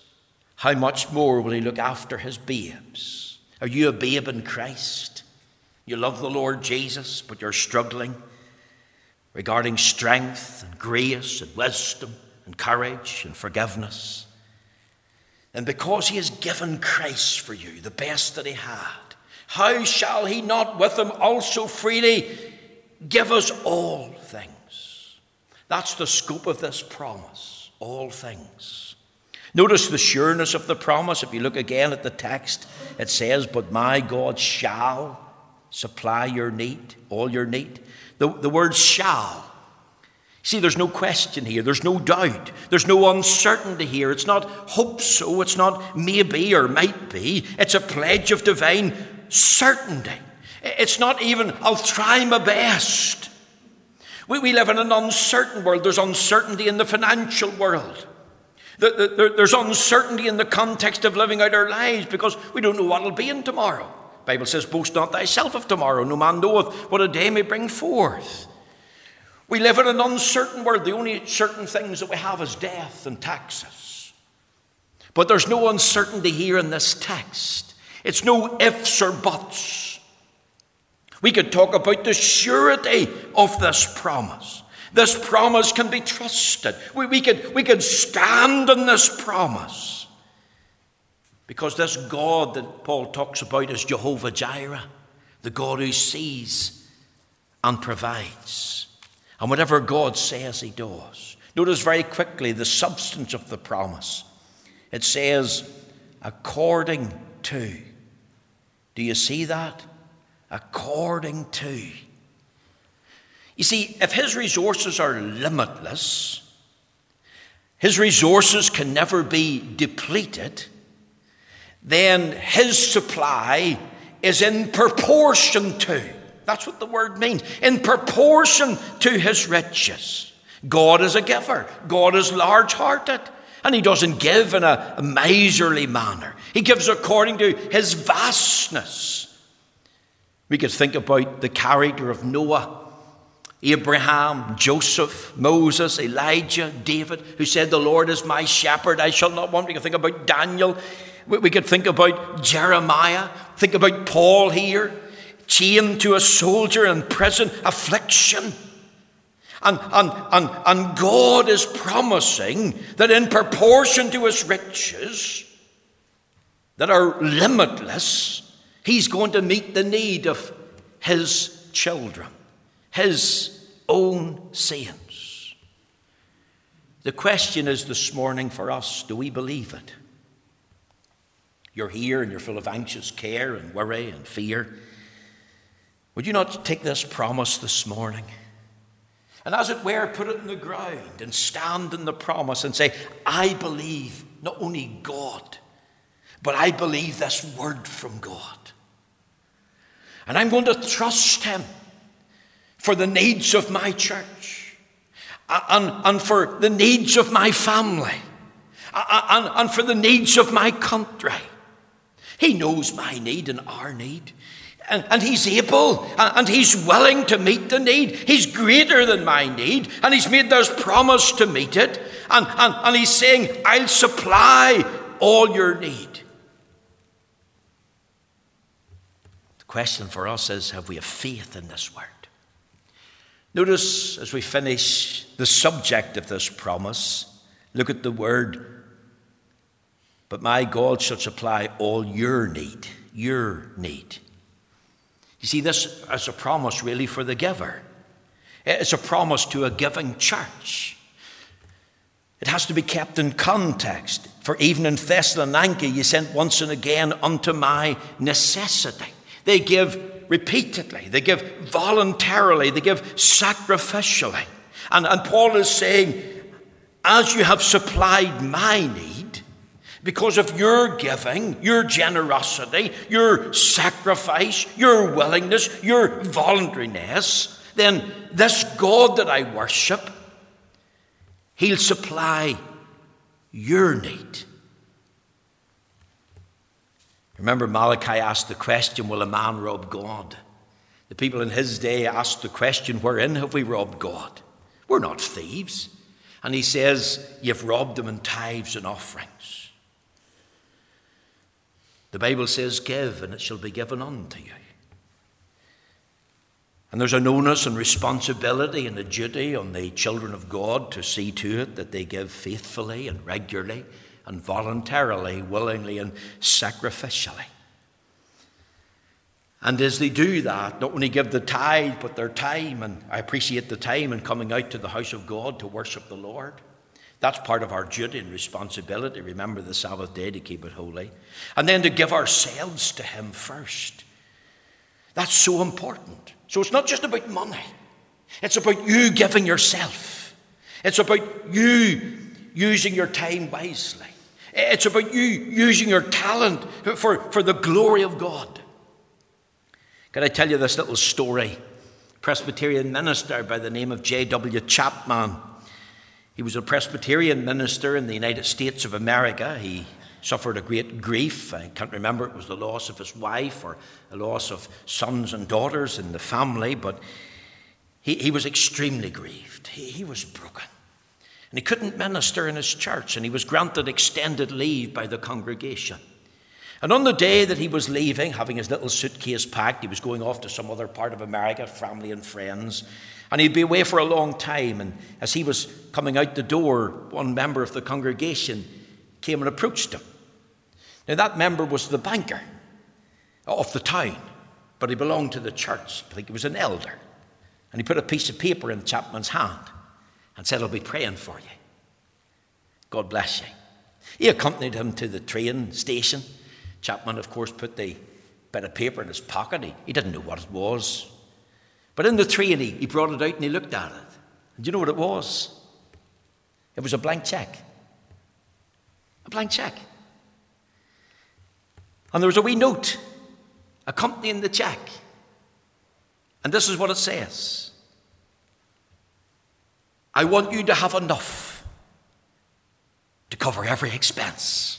how 0.57 0.72
much 0.74 1.12
more 1.12 1.40
will 1.40 1.53
He 1.53 1.61
look 1.61 1.79
after 1.79 2.18
His 2.18 2.38
babes? 2.38 3.38
Are 3.61 3.68
you 3.68 3.88
a 3.88 3.92
babe 3.92 4.29
in 4.29 4.42
Christ? 4.42 5.22
You 5.85 5.96
love 5.96 6.20
the 6.20 6.31
Lord 6.31 6.62
Jesus, 6.62 7.20
but 7.20 7.40
you're 7.40 7.53
struggling 7.53 8.14
regarding 9.33 9.76
strength 9.76 10.64
and 10.64 10.79
grace 10.79 11.40
and 11.40 11.55
wisdom 11.57 12.14
and 12.46 12.57
courage 12.57 13.22
and 13.24 13.37
forgiveness. 13.37 14.26
And 15.53 15.67
because 15.67 16.09
He 16.09 16.17
has 16.17 16.31
given 16.31 16.79
Christ 16.79 17.41
for 17.41 17.55
you, 17.55 17.81
the 17.81 17.91
best 17.91 18.37
that 18.37 18.47
He 18.47 18.53
had, 18.53 19.15
how 19.49 19.85
shall 19.85 20.27
He 20.27 20.43
not 20.43 20.79
with 20.79 20.99
Him 20.99 21.11
also 21.13 21.67
freely 21.67 22.39
give 23.09 23.33
us 23.33 23.51
all 23.65 24.09
things. 24.09 25.19
That's 25.69 25.95
the 25.95 26.07
scope 26.07 26.47
of 26.47 26.61
this 26.61 26.83
promise 26.83 27.61
all 27.81 28.11
things. 28.11 28.95
Notice 29.55 29.89
the 29.89 29.99
sureness 29.99 30.55
of 30.55 30.67
the 30.69 30.77
promise. 30.77 31.23
If 31.23 31.35
you 31.35 31.41
look 31.41 31.57
again 31.57 31.93
at 31.93 32.05
the 32.05 32.11
text, 32.11 32.69
it 32.99 33.11
says, 33.11 33.47
But 33.47 33.73
my 33.73 34.01
God 34.01 34.39
shall 34.39 35.19
supply 35.71 36.27
your 36.27 36.51
need, 36.51 36.95
all 37.09 37.31
your 37.31 37.47
need. 37.47 37.81
The, 38.19 38.29
the 38.29 38.51
word 38.51 38.77
shall. 38.77 39.50
See, 40.51 40.59
there's 40.59 40.77
no 40.77 40.89
question 40.89 41.45
here. 41.45 41.63
There's 41.63 41.85
no 41.85 42.01
doubt. 42.01 42.51
There's 42.71 42.89
no 42.89 43.09
uncertainty 43.09 43.87
here. 43.87 44.11
It's 44.11 44.27
not 44.27 44.47
hope 44.47 45.01
so. 45.01 45.43
It's 45.43 45.57
not 45.57 45.97
maybe 45.97 46.53
or 46.57 46.67
might 46.67 47.09
be. 47.09 47.47
It's 47.57 47.77
a 47.77 47.81
pledge 47.81 48.33
of 48.33 48.43
divine 48.43 48.93
certainty. 49.29 50.11
It's 50.65 50.99
not 50.99 51.23
even, 51.23 51.53
I'll 51.61 51.77
try 51.77 52.25
my 52.25 52.39
best. 52.39 53.31
We, 54.27 54.41
we 54.41 54.53
live 54.53 54.69
in 54.71 54.79
an 54.79 54.91
uncertain 54.91 55.63
world. 55.63 55.85
There's 55.85 55.99
uncertainty 55.99 56.67
in 56.67 56.79
the 56.79 56.85
financial 56.85 57.51
world. 57.51 58.09
The, 58.81 58.91
the, 58.91 59.09
the, 59.09 59.35
there's 59.37 59.55
uncertainty 59.55 60.27
in 60.27 60.37
the 60.37 60.45
context 60.45 61.05
of 61.05 61.17
living 61.17 61.41
out 61.41 61.55
our 61.55 61.71
lives 61.71 62.07
because 62.07 62.37
we 62.55 62.61
don't 62.61 62.77
know 62.77 62.87
what 62.87 63.05
will 63.05 63.13
be 63.13 63.31
in 63.31 63.45
tomorrow. 63.45 63.89
Bible 64.25 64.47
says, 64.47 64.67
Boast 64.67 64.97
not 64.97 65.13
thyself 65.13 65.55
of 65.55 65.69
tomorrow. 65.69 66.03
No 66.03 66.17
man 66.17 66.41
knoweth 66.41 66.91
what 66.91 67.01
a 67.01 67.07
day 67.07 67.31
may 67.31 67.43
bring 67.43 67.69
forth. 67.69 68.49
We 69.51 69.59
live 69.59 69.79
in 69.79 69.89
an 69.89 70.01
uncertain 70.01 70.65
world. 70.65 70.85
The 70.85 70.93
only 70.93 71.27
certain 71.27 71.67
things 71.67 72.01
that 72.01 72.09
we 72.09 72.17
have 72.17 72.41
is 72.41 72.55
death 72.55 73.07
and 73.07 73.21
taxes. 73.21 74.13
But 75.13 75.27
there's 75.27 75.49
no 75.49 75.69
uncertainty 75.69 76.31
here 76.31 76.57
in 76.57 76.71
this 76.71 76.95
text. 76.95 77.75
It's 78.05 78.25
no 78.25 78.57
ifs 78.59 79.03
or 79.03 79.11
buts. 79.13 79.99
We 81.21 81.33
could 81.33 81.51
talk 81.51 81.75
about 81.75 82.05
the 82.05 82.15
surety 82.15 83.09
of 83.35 83.59
this 83.61 83.93
promise. 83.99 84.63
This 84.93 85.19
promise 85.29 85.73
can 85.73 85.91
be 85.91 86.01
trusted. 86.01 86.77
We, 86.95 87.07
we, 87.07 87.21
could, 87.21 87.53
we 87.55 87.65
could 87.65 87.83
stand 87.83 88.71
on 88.71 88.87
this 88.87 89.23
promise. 89.23 90.07
Because 91.49 91.77
this 91.77 91.97
God 91.97 92.55
that 92.55 92.85
Paul 92.85 93.11
talks 93.11 93.43
about 93.43 93.71
is 93.71 93.85
Jehovah 93.85 94.31
Jireh, 94.31 94.85
the 95.43 95.51
God 95.51 95.81
who 95.81 95.91
sees 95.91 96.89
and 97.65 97.83
provides. 97.83 98.80
And 99.40 99.50
whatever 99.50 99.81
God 99.81 100.16
says, 100.16 100.61
he 100.61 100.70
does. 100.70 101.37
Notice 101.57 101.83
very 101.83 102.03
quickly 102.03 102.53
the 102.53 102.64
substance 102.64 103.35
of 103.35 103.48
the 103.48 103.59
promise. 103.59 104.24
It 104.92 105.03
says, 105.03 105.70
according 106.22 107.12
to. 107.44 107.76
Do 108.94 109.03
you 109.03 109.14
see 109.14 109.46
that? 109.46 109.83
according 110.50 111.46
to. 111.50 111.88
You 113.57 113.64
see, 113.64 113.96
if 114.00 114.12
his 114.12 114.37
resources 114.37 114.98
are 114.98 115.20
limitless, 115.20 116.42
his 117.79 117.98
resources 117.98 118.68
can 118.68 118.92
never 118.92 119.22
be 119.22 119.62
depleted, 119.76 120.64
then 121.83 122.33
his 122.33 122.92
supply 122.92 123.79
is 124.22 124.42
in 124.42 124.70
proportion 124.70 125.79
to. 125.79 126.03
That's 126.51 126.67
what 126.67 126.81
the 126.81 126.87
word 126.87 127.17
means. 127.17 127.45
In 127.63 127.79
proportion 127.79 128.77
to 129.01 129.11
his 129.11 129.47
riches. 129.47 130.33
God 130.69 131.01
is 131.01 131.15
a 131.15 131.23
giver, 131.23 131.65
God 131.87 132.17
is 132.17 132.33
large 132.33 132.73
hearted. 132.73 133.21
And 133.63 133.73
he 133.73 133.83
doesn't 133.83 134.19
give 134.19 134.55
in 134.55 134.65
a, 134.65 134.99
miserly 135.01 135.87
manner. 135.87 136.35
He 136.55 136.63
gives 136.63 136.89
according 136.89 137.39
to 137.39 137.53
his 137.71 137.93
vastness. 137.93 139.39
We 140.49 140.59
could 140.59 140.73
think 140.73 140.95
about 140.95 141.41
the 141.41 141.51
character 141.51 142.11
of 142.11 142.25
Noah, 142.25 142.89
Abraham, 143.63 144.57
Joseph, 144.57 145.37
Moses, 145.37 146.01
Elijah, 146.01 146.73
David, 146.85 147.21
who 147.39 147.45
said, 147.45 147.71
The 147.71 147.79
Lord 147.79 148.09
is 148.11 148.25
my 148.25 148.45
shepherd, 148.45 148.99
I 148.99 149.11
shall 149.11 149.31
not 149.31 149.53
want. 149.53 149.69
We 149.69 149.75
could 149.75 149.83
think 149.83 149.95
about 149.95 150.27
Daniel. 150.27 150.77
We 151.29 151.51
could 151.51 151.67
think 151.67 151.87
about 151.87 152.43
Jeremiah, 152.43 153.29
think 153.57 153.75
about 153.75 154.07
Paul 154.07 154.51
here, 154.51 154.93
chained 155.51 156.01
to 156.01 156.15
a 156.15 156.21
soldier 156.21 156.87
in 156.87 157.03
prison, 157.03 157.51
affliction. 157.65 158.53
And, 159.63 159.79
and, 159.93 160.11
and, 160.33 160.51
and 160.65 160.97
God 160.97 161.51
is 161.51 161.67
promising 161.67 162.79
that 162.97 163.11
in 163.11 163.27
proportion 163.27 164.11
to 164.13 164.25
his 164.25 164.49
riches, 164.49 165.45
that 166.79 166.89
are 166.89 167.21
limitless, 167.21 168.57
he's 168.85 169.07
going 169.09 169.33
to 169.33 169.43
meet 169.43 169.75
the 169.75 169.85
need 169.85 170.27
of 170.27 170.51
his 171.01 171.69
children, 171.73 172.29
his 172.91 173.69
own 173.87 174.41
saints. 174.53 175.55
The 177.03 177.13
question 177.13 177.69
is 177.69 177.85
this 177.85 178.15
morning 178.15 178.49
for 178.49 178.71
us 178.71 179.03
do 179.03 179.17
we 179.17 179.29
believe 179.29 179.75
it? 179.75 179.93
You're 181.75 181.89
here 181.89 182.23
and 182.23 182.31
you're 182.31 182.41
full 182.41 182.57
of 182.57 182.69
anxious 182.69 183.11
care 183.11 183.57
and 183.57 183.75
worry 183.75 184.09
and 184.09 184.27
fear. 184.27 184.79
Would 186.14 186.27
you 186.27 186.33
not 186.33 186.64
take 186.64 186.83
this 186.83 187.05
promise 187.05 187.59
this 187.59 187.87
morning? 187.87 188.25
And 189.44 189.55
as 189.55 189.70
it 189.70 189.83
were, 189.85 190.07
put 190.07 190.29
it 190.29 190.37
in 190.37 190.46
the 190.46 190.57
ground 190.57 191.23
and 191.23 191.33
stand 191.33 191.94
in 191.94 192.05
the 192.05 192.12
promise 192.12 192.64
and 192.64 192.75
say, 192.75 192.92
I 193.25 193.55
believe 193.55 194.25
not 194.42 194.57
only 194.61 194.99
God, 195.03 195.59
but 196.42 196.55
I 196.55 196.70
believe 196.70 197.18
this 197.18 197.44
word 197.57 197.87
from 197.87 198.18
God. 198.18 198.59
And 200.27 200.37
I'm 200.37 200.51
going 200.51 200.66
to 200.66 200.75
trust 200.75 201.44
Him 201.44 201.62
for 202.77 202.94
the 202.94 203.07
needs 203.07 203.55
of 203.55 203.70
my 203.70 203.92
church 203.92 204.77
and, 205.49 205.92
and 206.05 206.23
for 206.23 206.59
the 206.61 206.70
needs 206.70 207.16
of 207.16 207.33
my 207.33 207.51
family 207.51 208.14
and, 208.94 209.49
and 209.55 209.70
for 209.70 209.83
the 209.83 209.94
needs 209.94 210.37
of 210.37 210.53
my 210.53 210.70
country. 210.70 211.33
He 212.38 212.55
knows 212.55 212.94
my 212.94 213.18
need 213.18 213.49
and 213.49 213.61
our 213.66 213.92
need. 213.92 214.33
And, 214.88 215.05
and, 215.11 215.23
he's 215.23 215.47
able 215.47 216.05
and 216.19 216.49
he's 216.49 216.75
willing 216.85 217.27
to 217.27 217.38
meet 217.38 217.69
the 217.69 217.79
need. 217.79 218.11
He's 218.12 218.47
greater 218.47 219.07
than 219.07 219.25
my 219.25 219.55
need, 219.55 219.88
and 220.03 220.12
he's 220.12 220.29
made 220.29 220.51
this 220.51 220.69
promise 220.83 221.33
to 221.33 221.47
meet 221.47 221.77
it. 221.77 222.01
And, 222.29 222.47
and, 222.47 222.75
and 222.75 222.97
he's 222.97 223.11
saying, 223.11 223.62
I'll 223.64 223.88
supply 223.88 224.85
all 225.21 225.55
your 225.55 225.79
need. 225.79 226.21
The 229.59 229.64
question 229.66 230.09
for 230.09 230.27
us 230.27 230.51
is 230.51 230.71
have 230.71 230.88
we 230.88 230.97
a 230.97 231.03
faith 231.03 231.55
in 231.55 231.69
this 231.69 231.95
word? 231.95 232.05
Notice 233.53 234.16
as 234.19 234.33
we 234.33 234.40
finish 234.40 235.25
the 235.37 235.47
subject 235.47 236.16
of 236.16 236.29
this 236.29 236.49
promise, 236.49 237.27
look 237.75 237.90
at 237.90 238.03
the 238.03 238.12
word, 238.12 238.85
but 240.29 240.40
my 240.40 240.64
God 240.64 241.03
shall 241.03 241.16
supply 241.16 241.69
all 241.79 242.05
your 242.05 242.47
need, 242.47 242.87
your 243.12 243.73
need. 243.77 244.19
You 245.40 245.48
see, 245.48 245.61
this 245.61 246.05
is 246.12 246.29
a 246.29 246.33
promise 246.33 246.83
really 246.83 247.07
for 247.07 247.24
the 247.24 247.35
giver. 247.35 247.81
It's 248.66 248.92
a 248.92 248.98
promise 248.98 249.46
to 249.46 249.64
a 249.64 249.70
giving 249.70 250.16
church. 250.16 250.98
It 252.40 252.48
has 252.48 252.66
to 252.66 252.74
be 252.74 252.83
kept 252.83 253.18
in 253.18 253.33
context. 253.33 254.29
For 254.42 254.57
even 254.57 254.87
in 254.87 254.96
Thessalonica, 254.96 255.87
you 255.87 256.03
sent 256.03 256.35
once 256.35 256.61
and 256.61 256.70
again 256.70 257.12
unto 257.22 257.53
my 257.53 257.96
necessity. 258.18 259.12
They 259.44 259.61
give 259.61 259.98
repeatedly, 260.29 261.09
they 261.09 261.20
give 261.20 261.42
voluntarily, 261.70 262.70
they 262.70 262.81
give 262.81 263.03
sacrificially. 263.16 264.44
And, 264.90 265.07
and 265.07 265.22
Paul 265.24 265.57
is 265.57 265.68
saying, 265.68 266.22
as 267.05 267.35
you 267.35 267.44
have 267.44 267.62
supplied 267.62 268.42
my 268.42 268.87
need, 268.87 269.20
because 270.03 270.39
of 270.39 270.59
your 270.59 270.97
giving, 270.97 271.63
your 271.63 271.85
generosity, 271.85 272.93
your 273.09 273.53
sacrifice, 273.53 274.67
your 274.77 275.15
willingness, 275.15 275.83
your 275.83 276.23
voluntariness, 276.23 277.63
then 277.75 278.11
this 278.33 278.65
God 278.79 279.17
that 279.17 279.29
I 279.29 279.55
worship, 279.55 280.11
He'll 281.55 281.77
supply 281.77 282.57
your 283.53 283.95
need. 283.95 284.45
Remember, 287.37 287.67
Malachi 287.67 288.19
asked 288.19 288.49
the 288.49 288.55
question 288.55 289.09
Will 289.09 289.23
a 289.23 289.27
man 289.27 289.61
rob 289.61 289.91
God? 289.91 290.37
The 291.11 291.15
people 291.15 291.41
in 291.41 291.51
his 291.51 291.79
day 291.79 292.07
asked 292.07 292.43
the 292.43 292.49
question 292.49 292.99
Wherein 292.99 293.35
have 293.35 293.53
we 293.53 293.63
robbed 293.63 293.99
God? 293.99 294.41
We're 294.89 295.01
not 295.01 295.21
thieves. 295.21 295.89
And 296.43 296.55
he 296.55 296.63
says, 296.63 297.39
You've 297.43 297.65
robbed 297.65 297.99
him 297.99 298.09
in 298.09 298.21
tithes 298.21 298.77
and 298.77 298.87
offerings. 298.87 299.60
The 302.11 302.18
Bible 302.18 302.46
says, 302.46 302.81
Give, 302.81 303.23
and 303.23 303.33
it 303.33 303.40
shall 303.40 303.57
be 303.57 303.70
given 303.70 304.03
unto 304.03 304.40
you. 304.40 304.53
And 306.92 307.01
there's 307.01 307.12
an 307.12 307.27
onus 307.27 307.66
and 307.66 307.77
responsibility 307.77 308.87
and 308.87 308.99
a 308.99 309.05
duty 309.05 309.55
on 309.55 309.73
the 309.73 309.90
children 309.90 310.35
of 310.35 310.49
God 310.49 310.90
to 310.92 311.03
see 311.05 311.31
to 311.33 311.61
it 311.61 311.77
that 311.77 311.92
they 311.92 312.05
give 312.05 312.33
faithfully 312.33 313.07
and 313.07 313.25
regularly 313.25 313.85
and 314.27 314.42
voluntarily, 314.42 315.40
willingly 315.40 315.99
and 315.99 316.12
sacrificially. 316.40 317.46
And 319.62 319.81
as 319.81 319.99
they 319.99 320.09
do 320.09 320.42
that, 320.42 320.81
not 320.81 320.92
only 320.92 321.09
give 321.09 321.31
the 321.31 321.38
tithe, 321.38 321.96
but 322.01 322.16
their 322.16 322.31
time, 322.31 322.83
and 322.83 323.05
I 323.11 323.18
appreciate 323.18 323.68
the 323.68 323.77
time 323.77 324.12
in 324.12 324.20
coming 324.20 324.53
out 324.53 324.70
to 324.70 324.79
the 324.79 324.88
house 324.88 325.12
of 325.12 325.27
God 325.27 325.61
to 325.61 325.66
worship 325.66 326.09
the 326.09 326.16
Lord. 326.16 326.55
That's 327.21 327.39
part 327.41 327.63
of 327.63 327.71
our 327.71 327.85
duty 327.85 328.19
and 328.19 328.33
responsibility. 328.33 329.21
Remember 329.21 329.61
the 329.61 329.75
Sabbath 329.75 330.15
day 330.15 330.31
to 330.31 330.41
keep 330.41 330.65
it 330.65 330.73
holy. 330.73 331.11
And 331.55 331.69
then 331.69 331.83
to 331.83 331.91
give 331.91 332.13
ourselves 332.13 332.93
to 332.93 333.03
Him 333.03 333.31
first. 333.31 334.05
That's 335.15 335.35
so 335.35 335.61
important. 335.61 336.33
So 336.49 336.61
it's 336.61 336.73
not 336.73 336.87
just 336.87 337.05
about 337.05 337.29
money, 337.29 337.65
it's 338.43 338.57
about 338.57 338.87
you 338.87 339.11
giving 339.11 339.47
yourself, 339.47 340.35
it's 340.83 340.99
about 340.99 341.53
you 341.53 342.19
using 342.55 342.95
your 342.95 343.07
time 343.07 343.51
wisely, 343.51 344.07
it's 344.53 344.87
about 344.87 345.13
you 345.15 345.23
using 345.23 345.89
your 345.89 346.03
talent 346.03 346.65
for, 346.97 347.19
for 347.33 347.43
the 347.43 347.53
glory 347.53 348.03
of 348.03 348.19
God. 348.19 348.61
Can 350.13 350.25
I 350.25 350.29
tell 350.29 350.51
you 350.51 350.59
this 350.59 350.77
little 350.77 350.97
story? 350.97 351.57
Presbyterian 352.21 352.91
minister 352.91 353.43
by 353.43 353.59
the 353.59 353.71
name 353.71 353.93
of 353.93 354.03
J.W. 354.03 354.61
Chapman 354.61 355.37
he 356.40 356.42
was 356.42 356.57
a 356.57 356.62
Presbyterian 356.62 357.44
minister 357.44 357.98
in 357.98 358.07
the 358.07 358.14
United 358.14 358.46
States 358.46 358.87
of 358.87 358.94
America. 358.94 359.59
He 359.59 359.85
suffered 360.22 360.57
a 360.57 360.62
great 360.62 361.03
grief. 361.03 361.53
I 361.53 361.68
can't 361.68 361.92
remember 361.92 362.24
it 362.24 362.35
was 362.35 362.46
the 362.46 362.57
loss 362.57 362.88
of 362.88 362.96
his 362.96 363.14
wife 363.14 363.62
or 363.62 363.76
the 364.09 364.16
loss 364.16 364.50
of 364.50 364.66
sons 364.87 365.35
and 365.35 365.46
daughters 365.46 365.98
in 365.98 366.12
the 366.12 366.18
family, 366.18 366.74
but 366.74 366.98
he, 368.00 368.14
he 368.14 368.31
was 368.31 368.46
extremely 368.46 369.11
grieved. 369.11 369.66
He, 369.66 369.90
he 369.90 370.03
was 370.03 370.24
broken. 370.24 370.64
And 371.50 371.59
he 371.59 371.62
couldn't 371.62 371.98
minister 371.98 372.48
in 372.48 372.57
his 372.57 372.72
church, 372.72 373.16
and 373.16 373.24
he 373.26 373.31
was 373.31 373.44
granted 373.44 373.87
extended 373.87 374.50
leave 374.50 374.94
by 374.94 375.07
the 375.07 375.18
congregation. 375.18 375.98
And 376.81 376.90
on 376.90 377.05
the 377.05 377.12
day 377.12 377.44
that 377.44 377.59
he 377.59 377.68
was 377.68 377.90
leaving, 377.90 378.33
having 378.33 378.57
his 378.57 378.70
little 378.70 378.88
suitcase 378.88 379.44
packed, 379.44 379.85
he 379.85 379.88
was 379.88 380.00
going 380.00 380.22
off 380.22 380.40
to 380.40 380.48
some 380.48 380.70
other 380.70 380.88
part 380.88 381.12
of 381.12 381.20
America, 381.20 381.66
family 381.66 382.12
and 382.12 382.24
friends. 382.24 382.85
And 383.31 383.40
he'd 383.40 383.55
be 383.55 383.61
away 383.61 383.85
for 383.85 383.99
a 383.99 384.05
long 384.05 384.37
time. 384.37 384.81
And 384.81 384.97
as 385.21 385.33
he 385.33 385.45
was 385.45 385.73
coming 385.93 386.16
out 386.16 386.35
the 386.35 386.43
door, 386.43 386.88
one 387.11 387.35
member 387.35 387.62
of 387.62 387.73
the 387.73 387.83
congregation 387.83 388.64
came 389.21 389.40
and 389.40 389.49
approached 389.49 389.93
him. 389.93 390.01
Now, 391.07 391.14
that 391.16 391.38
member 391.38 391.64
was 391.64 391.88
the 391.88 391.99
banker 391.99 392.40
of 393.47 393.73
the 393.73 393.81
town, 393.81 394.16
but 394.79 394.90
he 394.90 394.97
belonged 394.97 395.33
to 395.33 395.40
the 395.40 395.53
church. 395.53 396.05
I 396.11 396.14
think 396.14 396.29
he 396.29 396.33
was 396.33 396.45
an 396.45 396.57
elder. 396.57 396.95
And 397.73 397.81
he 397.81 397.85
put 397.85 397.99
a 397.99 398.03
piece 398.03 398.29
of 398.29 398.38
paper 398.38 398.71
in 398.71 398.85
Chapman's 398.85 399.29
hand 399.29 399.66
and 400.37 400.47
said, 400.47 400.62
I'll 400.62 400.69
be 400.69 400.81
praying 400.81 401.16
for 401.16 401.38
you. 401.38 401.57
God 402.90 403.09
bless 403.09 403.40
you. 403.40 403.47
He 404.19 404.29
accompanied 404.29 404.75
him 404.75 404.93
to 404.95 405.07
the 405.07 405.21
train 405.21 405.73
station. 405.73 406.23
Chapman, 406.81 407.19
of 407.19 407.31
course, 407.31 407.53
put 407.53 407.77
the 407.77 407.97
bit 408.51 408.64
of 408.64 408.75
paper 408.75 409.03
in 409.03 409.09
his 409.09 409.21
pocket. 409.21 409.62
He, 409.62 409.75
he 409.87 409.93
didn't 409.93 410.12
know 410.12 410.21
what 410.21 410.40
it 410.40 410.51
was. 410.51 411.11
But 411.94 412.07
in 412.07 412.16
the 412.16 412.24
train, 412.24 412.61
he, 412.61 412.70
he 412.70 412.87
brought 412.87 413.11
it 413.11 413.20
out 413.20 413.35
and 413.35 413.42
he 413.42 413.50
looked 413.50 413.74
at 413.74 413.90
it. 413.90 414.16
And 414.57 414.64
do 414.64 414.68
you 414.68 414.72
know 414.72 414.79
what 414.79 414.88
it 414.88 414.96
was? 414.96 415.61
It 416.76 416.83
was 416.83 416.92
a 416.92 416.98
blank 416.98 417.24
check. 417.24 417.59
A 419.26 419.31
blank 419.31 419.50
check. 419.50 419.74
And 422.12 422.22
there 422.22 422.29
was 422.29 422.37
a 422.37 422.42
wee 422.42 422.57
note 422.57 422.98
accompanying 423.87 424.40
the 424.40 424.48
check. 424.48 424.79
And 426.42 426.53
this 426.53 426.68
is 426.68 426.76
what 426.76 426.90
it 426.90 426.96
says 426.96 427.70
I 430.14 430.24
want 430.24 430.53
you 430.53 430.62
to 430.64 430.74
have 430.74 430.95
enough 430.95 431.66
to 433.30 433.36
cover 433.36 433.64
every 433.64 433.93
expense. 433.93 434.76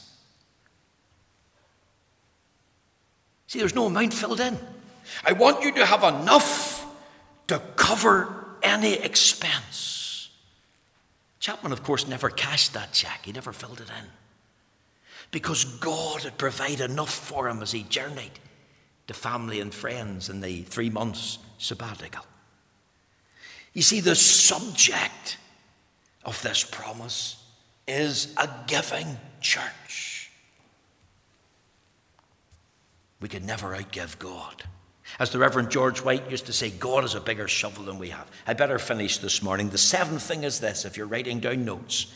See, 3.48 3.60
there's 3.60 3.76
no 3.76 3.86
amount 3.86 4.14
filled 4.14 4.40
in. 4.40 4.58
I 5.26 5.34
want 5.34 5.64
you 5.64 5.74
to 5.74 5.86
have 5.86 6.04
enough 6.04 6.71
to 7.52 7.60
cover 7.76 8.34
any 8.64 8.94
expense. 8.94 10.30
Chapman, 11.42 11.74
of 11.74 11.84
course, 11.84 12.08
never 12.08 12.30
cashed 12.30 12.74
that 12.74 12.94
check, 12.94 13.22
he 13.26 13.34
never 13.34 13.52
filled 13.52 13.82
it 13.82 13.90
in. 13.90 14.06
Because 15.32 15.66
God 15.66 16.24
had 16.24 16.38
provided 16.38 16.90
enough 16.90 17.14
for 17.14 17.50
him 17.50 17.62
as 17.62 17.74
he 17.74 17.84
journeyed 17.84 18.40
to 19.08 19.14
family 19.14 19.60
and 19.60 19.74
friends 19.74 20.30
in 20.30 20.40
the 20.40 20.62
three 20.62 20.90
months 20.90 21.40
sabbatical. 21.58 22.26
You 23.74 23.82
see, 23.82 24.00
the 24.00 24.16
subject 24.16 25.38
of 26.24 26.42
this 26.42 26.64
promise 26.64 27.44
is 27.86 28.34
a 28.38 28.50
giving 28.68 29.18
church. 29.42 30.32
We 33.20 33.28
can 33.28 33.46
never 33.46 33.76
outgive 33.76 34.20
God. 34.20 34.64
As 35.20 35.30
the 35.30 35.40
Reverend 35.40 35.70
George 35.70 36.02
White 36.02 36.30
used 36.32 36.46
to 36.46 36.54
say, 36.54 36.70
God 36.70 37.04
is 37.04 37.16
a 37.16 37.22
bigger 37.22 37.48
shovel 37.48 37.84
than 37.84 38.00
we 38.00 38.10
have. 38.10 38.30
I 38.48 38.54
better 38.54 38.80
finish 38.80 39.18
this 39.18 39.44
morning. 39.44 39.70
The 39.70 39.78
seventh 39.78 40.24
thing 40.24 40.44
is 40.44 40.60
this 40.60 40.86
if 40.86 40.98
you're 40.98 41.08
writing 41.08 41.40
down 41.40 41.66
notes, 41.66 42.12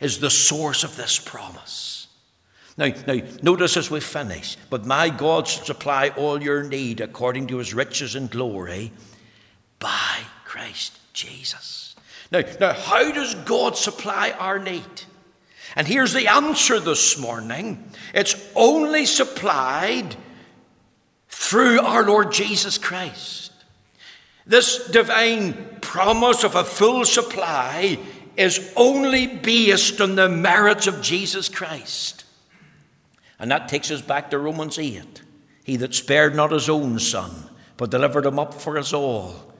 is 0.00 0.18
the 0.18 0.30
source 0.30 0.84
of 0.84 0.96
this 0.96 1.18
promise. 1.18 2.08
Now, 2.76 2.88
now, 3.06 3.20
notice 3.42 3.76
as 3.76 3.90
we 3.90 4.00
finish, 4.00 4.56
but 4.70 4.86
my 4.86 5.10
God 5.10 5.46
shall 5.46 5.64
supply 5.64 6.08
all 6.10 6.42
your 6.42 6.62
need 6.62 7.00
according 7.00 7.48
to 7.48 7.58
his 7.58 7.74
riches 7.74 8.14
and 8.14 8.30
glory 8.30 8.92
by 9.78 10.20
Christ 10.44 10.98
Jesus. 11.12 11.94
Now, 12.30 12.42
now, 12.58 12.72
how 12.72 13.12
does 13.12 13.34
God 13.34 13.76
supply 13.76 14.30
our 14.30 14.58
need? 14.58 15.02
And 15.76 15.86
here's 15.86 16.12
the 16.12 16.28
answer 16.28 16.80
this 16.80 17.18
morning 17.18 17.90
it's 18.14 18.36
only 18.54 19.06
supplied 19.06 20.16
through 21.42 21.80
our 21.80 22.04
Lord 22.04 22.30
Jesus 22.30 22.78
Christ. 22.78 23.50
This 24.46 24.86
divine 24.88 25.80
promise 25.80 26.44
of 26.44 26.54
a 26.54 26.62
full 26.62 27.04
supply 27.04 27.98
is 28.36 28.72
only 28.76 29.26
based 29.26 30.00
on 30.00 30.14
the 30.14 30.28
merits 30.28 30.86
of 30.86 31.02
Jesus 31.02 31.48
Christ. 31.48 32.24
And 33.40 33.50
that 33.50 33.68
takes 33.68 33.90
us 33.90 34.00
back 34.00 34.30
to 34.30 34.38
Romans 34.38 34.78
8. 34.78 35.22
He 35.64 35.76
that 35.76 35.96
spared 35.96 36.36
not 36.36 36.52
his 36.52 36.68
own 36.68 37.00
son, 37.00 37.50
but 37.76 37.90
delivered 37.90 38.24
him 38.24 38.38
up 38.38 38.54
for 38.54 38.78
us 38.78 38.92
all. 38.92 39.52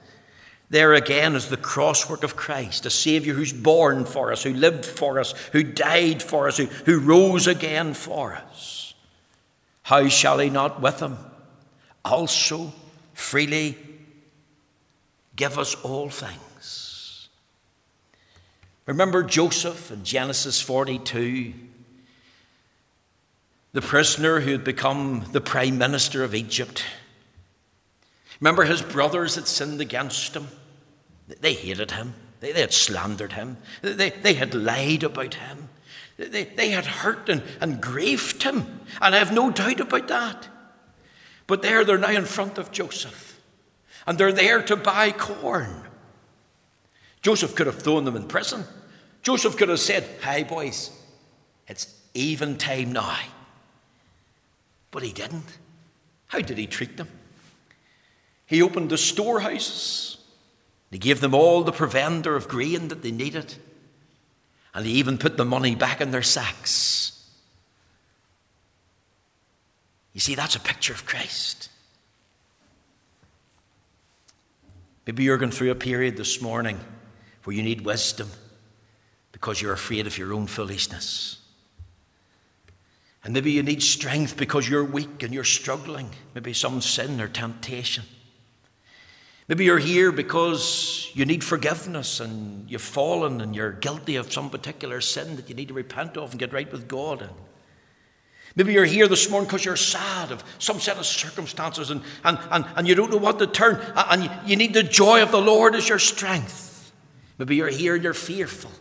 There 0.69 0.93
again 0.93 1.35
is 1.35 1.49
the 1.49 1.57
crosswork 1.57 2.23
of 2.23 2.37
Christ, 2.37 2.85
a 2.85 2.89
Saviour 2.89 3.35
who's 3.35 3.53
born 3.53 4.05
for 4.05 4.31
us, 4.31 4.41
who 4.41 4.53
lived 4.53 4.85
for 4.85 5.19
us, 5.19 5.33
who 5.51 5.63
died 5.63 6.23
for 6.23 6.47
us, 6.47 6.55
who, 6.55 6.65
who 6.65 6.99
rose 6.99 7.45
again 7.45 7.93
for 7.93 8.35
us. 8.35 8.93
How 9.83 10.07
shall 10.07 10.39
he 10.39 10.49
not 10.49 10.81
with 10.81 11.01
him 11.01 11.17
also 12.03 12.73
freely 13.13 13.77
give 15.35 15.57
us 15.57 15.75
all 15.75 16.09
things? 16.09 17.29
Remember 18.85 19.23
Joseph 19.23 19.91
in 19.91 20.03
Genesis 20.03 20.59
42, 20.59 21.53
the 23.71 23.81
prisoner 23.81 24.41
who 24.41 24.51
had 24.51 24.63
become 24.63 25.25
the 25.31 25.41
prime 25.41 25.77
minister 25.77 26.23
of 26.23 26.35
Egypt. 26.35 26.83
Remember 28.39 28.63
his 28.65 28.81
brothers 28.81 29.35
had 29.35 29.47
sinned 29.47 29.79
against 29.79 30.35
him? 30.35 30.47
They 31.27 31.53
hated 31.53 31.91
him. 31.91 32.13
They, 32.41 32.51
they 32.51 32.61
had 32.61 32.73
slandered 32.73 33.33
him. 33.33 33.57
They, 33.81 34.09
they 34.09 34.33
had 34.33 34.53
lied 34.53 35.03
about 35.03 35.35
him. 35.35 35.69
They, 36.17 36.43
they 36.43 36.69
had 36.69 36.85
hurt 36.85 37.29
and, 37.29 37.41
and 37.61 37.81
grieved 37.81 38.43
him. 38.43 38.81
And 39.01 39.15
I 39.15 39.19
have 39.19 39.31
no 39.31 39.49
doubt 39.49 39.79
about 39.79 40.09
that. 40.09 40.47
But 41.47 41.61
there 41.61 41.83
they're 41.83 41.97
now 41.97 42.11
in 42.11 42.25
front 42.25 42.57
of 42.57 42.71
Joseph. 42.71 43.39
And 44.05 44.17
they're 44.17 44.31
there 44.31 44.61
to 44.63 44.75
buy 44.75 45.11
corn. 45.11 45.83
Joseph 47.21 47.55
could 47.55 47.67
have 47.67 47.81
thrown 47.81 48.05
them 48.05 48.15
in 48.15 48.27
prison. 48.27 48.65
Joseph 49.21 49.55
could 49.55 49.69
have 49.69 49.79
said, 49.79 50.03
Hey, 50.21 50.43
boys, 50.43 50.91
it's 51.67 51.93
even 52.13 52.57
time 52.57 52.91
now. 52.91 53.17
But 54.91 55.03
he 55.03 55.13
didn't. 55.13 55.57
How 56.27 56.39
did 56.39 56.57
he 56.57 56.67
treat 56.67 56.97
them? 56.97 57.07
He 58.45 58.61
opened 58.61 58.89
the 58.89 58.97
storehouses. 58.97 60.17
He 60.91 60.99
gave 60.99 61.21
them 61.21 61.33
all 61.33 61.63
the 61.63 61.71
provender 61.71 62.35
of 62.35 62.47
grain 62.47 62.89
that 62.89 63.01
they 63.01 63.11
needed. 63.11 63.55
And 64.73 64.85
he 64.85 64.93
even 64.93 65.17
put 65.17 65.37
the 65.37 65.45
money 65.45 65.75
back 65.75 66.01
in 66.01 66.11
their 66.11 66.21
sacks. 66.21 67.22
You 70.13 70.19
see, 70.19 70.35
that's 70.35 70.55
a 70.55 70.59
picture 70.59 70.93
of 70.93 71.05
Christ. 71.05 71.69
Maybe 75.05 75.23
you're 75.23 75.37
going 75.37 75.51
through 75.51 75.71
a 75.71 75.75
period 75.75 76.15
this 76.15 76.41
morning 76.41 76.79
where 77.43 77.55
you 77.55 77.63
need 77.63 77.81
wisdom 77.81 78.29
because 79.31 79.61
you're 79.61 79.73
afraid 79.73 80.07
of 80.07 80.17
your 80.17 80.33
own 80.33 80.47
foolishness. 80.47 81.39
And 83.23 83.33
maybe 83.33 83.51
you 83.51 83.63
need 83.63 83.81
strength 83.81 84.37
because 84.37 84.69
you're 84.69 84.83
weak 84.83 85.23
and 85.23 85.33
you're 85.33 85.43
struggling, 85.43 86.09
maybe 86.35 86.53
some 86.53 86.81
sin 86.81 87.19
or 87.19 87.27
temptation. 87.27 88.03
Maybe 89.47 89.65
you're 89.65 89.79
here 89.79 90.11
because 90.11 91.09
you 91.13 91.25
need 91.25 91.43
forgiveness 91.43 92.19
and 92.19 92.69
you've 92.69 92.81
fallen 92.81 93.41
and 93.41 93.55
you're 93.55 93.71
guilty 93.71 94.15
of 94.15 94.31
some 94.31 94.49
particular 94.49 95.01
sin 95.01 95.35
that 95.35 95.49
you 95.49 95.55
need 95.55 95.67
to 95.67 95.73
repent 95.73 96.17
of 96.17 96.31
and 96.31 96.39
get 96.39 96.53
right 96.53 96.71
with 96.71 96.87
God 96.87 97.21
in. 97.21 97.29
Maybe 98.55 98.73
you're 98.73 98.85
here 98.85 99.07
this 99.07 99.29
morning 99.29 99.47
because 99.47 99.65
you're 99.65 99.75
sad 99.75 100.31
of 100.31 100.43
some 100.59 100.79
set 100.79 100.97
of 100.97 101.05
circumstances 101.05 101.89
and, 101.89 102.03
and, 102.23 102.37
and, 102.51 102.65
and 102.75 102.87
you 102.87 102.93
don't 102.93 103.09
know 103.09 103.17
what 103.17 103.39
to 103.39 103.47
turn, 103.47 103.81
and 103.95 104.29
you, 104.45 104.55
need 104.55 104.73
the 104.75 104.83
joy 104.83 105.23
of 105.23 105.31
the 105.31 105.41
Lord 105.41 105.73
as 105.75 105.89
your 105.89 105.99
strength. 105.99 106.91
Maybe 107.39 107.55
you're 107.55 107.69
here 107.69 107.95
and 107.95 108.03
you're 108.03 108.13
fearful. 108.13 108.71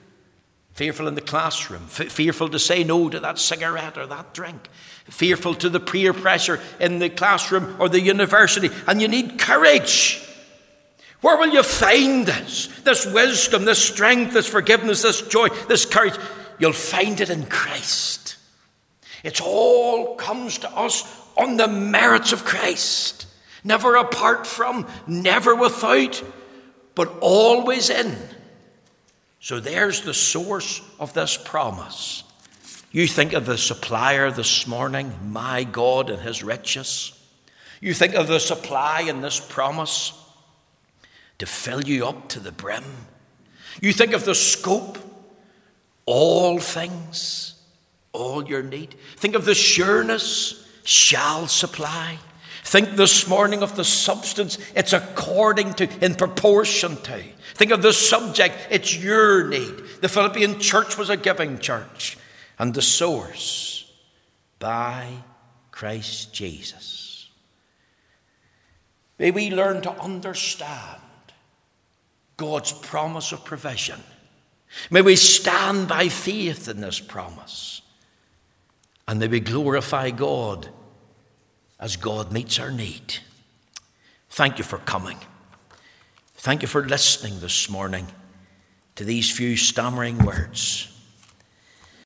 Fearful 0.74 1.08
in 1.08 1.14
the 1.14 1.20
classroom, 1.20 1.84
f- 1.84 2.10
fearful 2.10 2.48
to 2.48 2.58
say 2.58 2.82
no 2.82 3.08
to 3.08 3.20
that 3.20 3.38
cigarette 3.38 3.98
or 3.98 4.06
that 4.06 4.32
drink, 4.32 4.68
fearful 5.04 5.54
to 5.56 5.68
the 5.68 5.80
peer 5.80 6.14
pressure 6.14 6.60
in 6.80 6.98
the 6.98 7.10
classroom 7.10 7.76
or 7.78 7.88
the 7.88 8.00
university, 8.00 8.70
and 8.86 9.00
you 9.00 9.08
need 9.08 9.38
courage. 9.38 10.26
Where 11.20 11.36
will 11.36 11.52
you 11.52 11.62
find 11.62 12.26
this? 12.26 12.68
This 12.84 13.06
wisdom, 13.06 13.64
this 13.64 13.82
strength, 13.82 14.32
this 14.32 14.48
forgiveness, 14.48 15.02
this 15.02 15.22
joy, 15.22 15.48
this 15.68 15.84
courage? 15.84 16.14
You'll 16.58 16.72
find 16.72 17.20
it 17.20 17.30
in 17.30 17.44
Christ. 17.46 18.21
It 19.22 19.40
all 19.40 20.16
comes 20.16 20.58
to 20.58 20.70
us 20.70 21.04
on 21.36 21.56
the 21.56 21.68
merits 21.68 22.32
of 22.32 22.44
Christ. 22.44 23.26
Never 23.64 23.96
apart 23.96 24.46
from, 24.46 24.86
never 25.06 25.54
without, 25.54 26.22
but 26.94 27.12
always 27.20 27.90
in. 27.90 28.16
So 29.40 29.60
there's 29.60 30.02
the 30.02 30.14
source 30.14 30.80
of 30.98 31.14
this 31.14 31.36
promise. 31.36 32.24
You 32.90 33.06
think 33.06 33.32
of 33.32 33.46
the 33.46 33.56
supplier 33.56 34.30
this 34.30 34.66
morning, 34.66 35.12
my 35.24 35.64
God 35.64 36.10
and 36.10 36.20
his 36.20 36.42
riches. 36.42 37.18
You 37.80 37.94
think 37.94 38.14
of 38.14 38.28
the 38.28 38.38
supply 38.38 39.00
in 39.02 39.22
this 39.22 39.40
promise 39.40 40.12
to 41.38 41.46
fill 41.46 41.82
you 41.82 42.06
up 42.06 42.28
to 42.28 42.40
the 42.40 42.52
brim. 42.52 42.84
You 43.80 43.92
think 43.92 44.12
of 44.12 44.24
the 44.24 44.34
scope, 44.34 44.98
all 46.06 46.58
things, 46.58 47.51
all 48.12 48.46
your 48.46 48.62
need. 48.62 48.94
Think 49.16 49.34
of 49.34 49.44
the 49.44 49.54
sureness, 49.54 50.68
shall 50.84 51.46
supply. 51.46 52.18
Think 52.64 52.90
this 52.90 53.26
morning 53.26 53.62
of 53.62 53.76
the 53.76 53.84
substance, 53.84 54.58
it's 54.74 54.92
according 54.92 55.74
to, 55.74 55.88
in 56.04 56.14
proportion 56.14 56.96
to. 57.02 57.22
Think 57.54 57.70
of 57.70 57.82
the 57.82 57.92
subject, 57.92 58.54
it's 58.70 58.96
your 58.96 59.48
need. 59.48 59.76
The 60.00 60.08
Philippian 60.08 60.60
church 60.60 60.96
was 60.96 61.10
a 61.10 61.16
giving 61.16 61.58
church. 61.58 62.16
And 62.58 62.72
the 62.72 62.82
source, 62.82 63.92
by 64.58 65.08
Christ 65.72 66.32
Jesus. 66.32 67.28
May 69.18 69.30
we 69.30 69.50
learn 69.50 69.82
to 69.82 69.90
understand 70.00 71.00
God's 72.36 72.72
promise 72.72 73.32
of 73.32 73.44
provision. 73.44 74.00
May 74.90 75.02
we 75.02 75.16
stand 75.16 75.88
by 75.88 76.08
faith 76.08 76.68
in 76.68 76.80
this 76.80 77.00
promise. 77.00 77.71
And 79.12 79.20
may 79.20 79.28
we 79.28 79.40
glorify 79.40 80.08
God 80.08 80.70
as 81.78 81.96
God 81.96 82.32
meets 82.32 82.58
our 82.58 82.70
need. 82.70 83.18
Thank 84.30 84.56
you 84.56 84.64
for 84.64 84.78
coming. 84.78 85.18
Thank 86.36 86.62
you 86.62 86.68
for 86.68 86.82
listening 86.82 87.38
this 87.40 87.68
morning 87.68 88.06
to 88.94 89.04
these 89.04 89.30
few 89.30 89.58
stammering 89.58 90.16
words. 90.24 90.91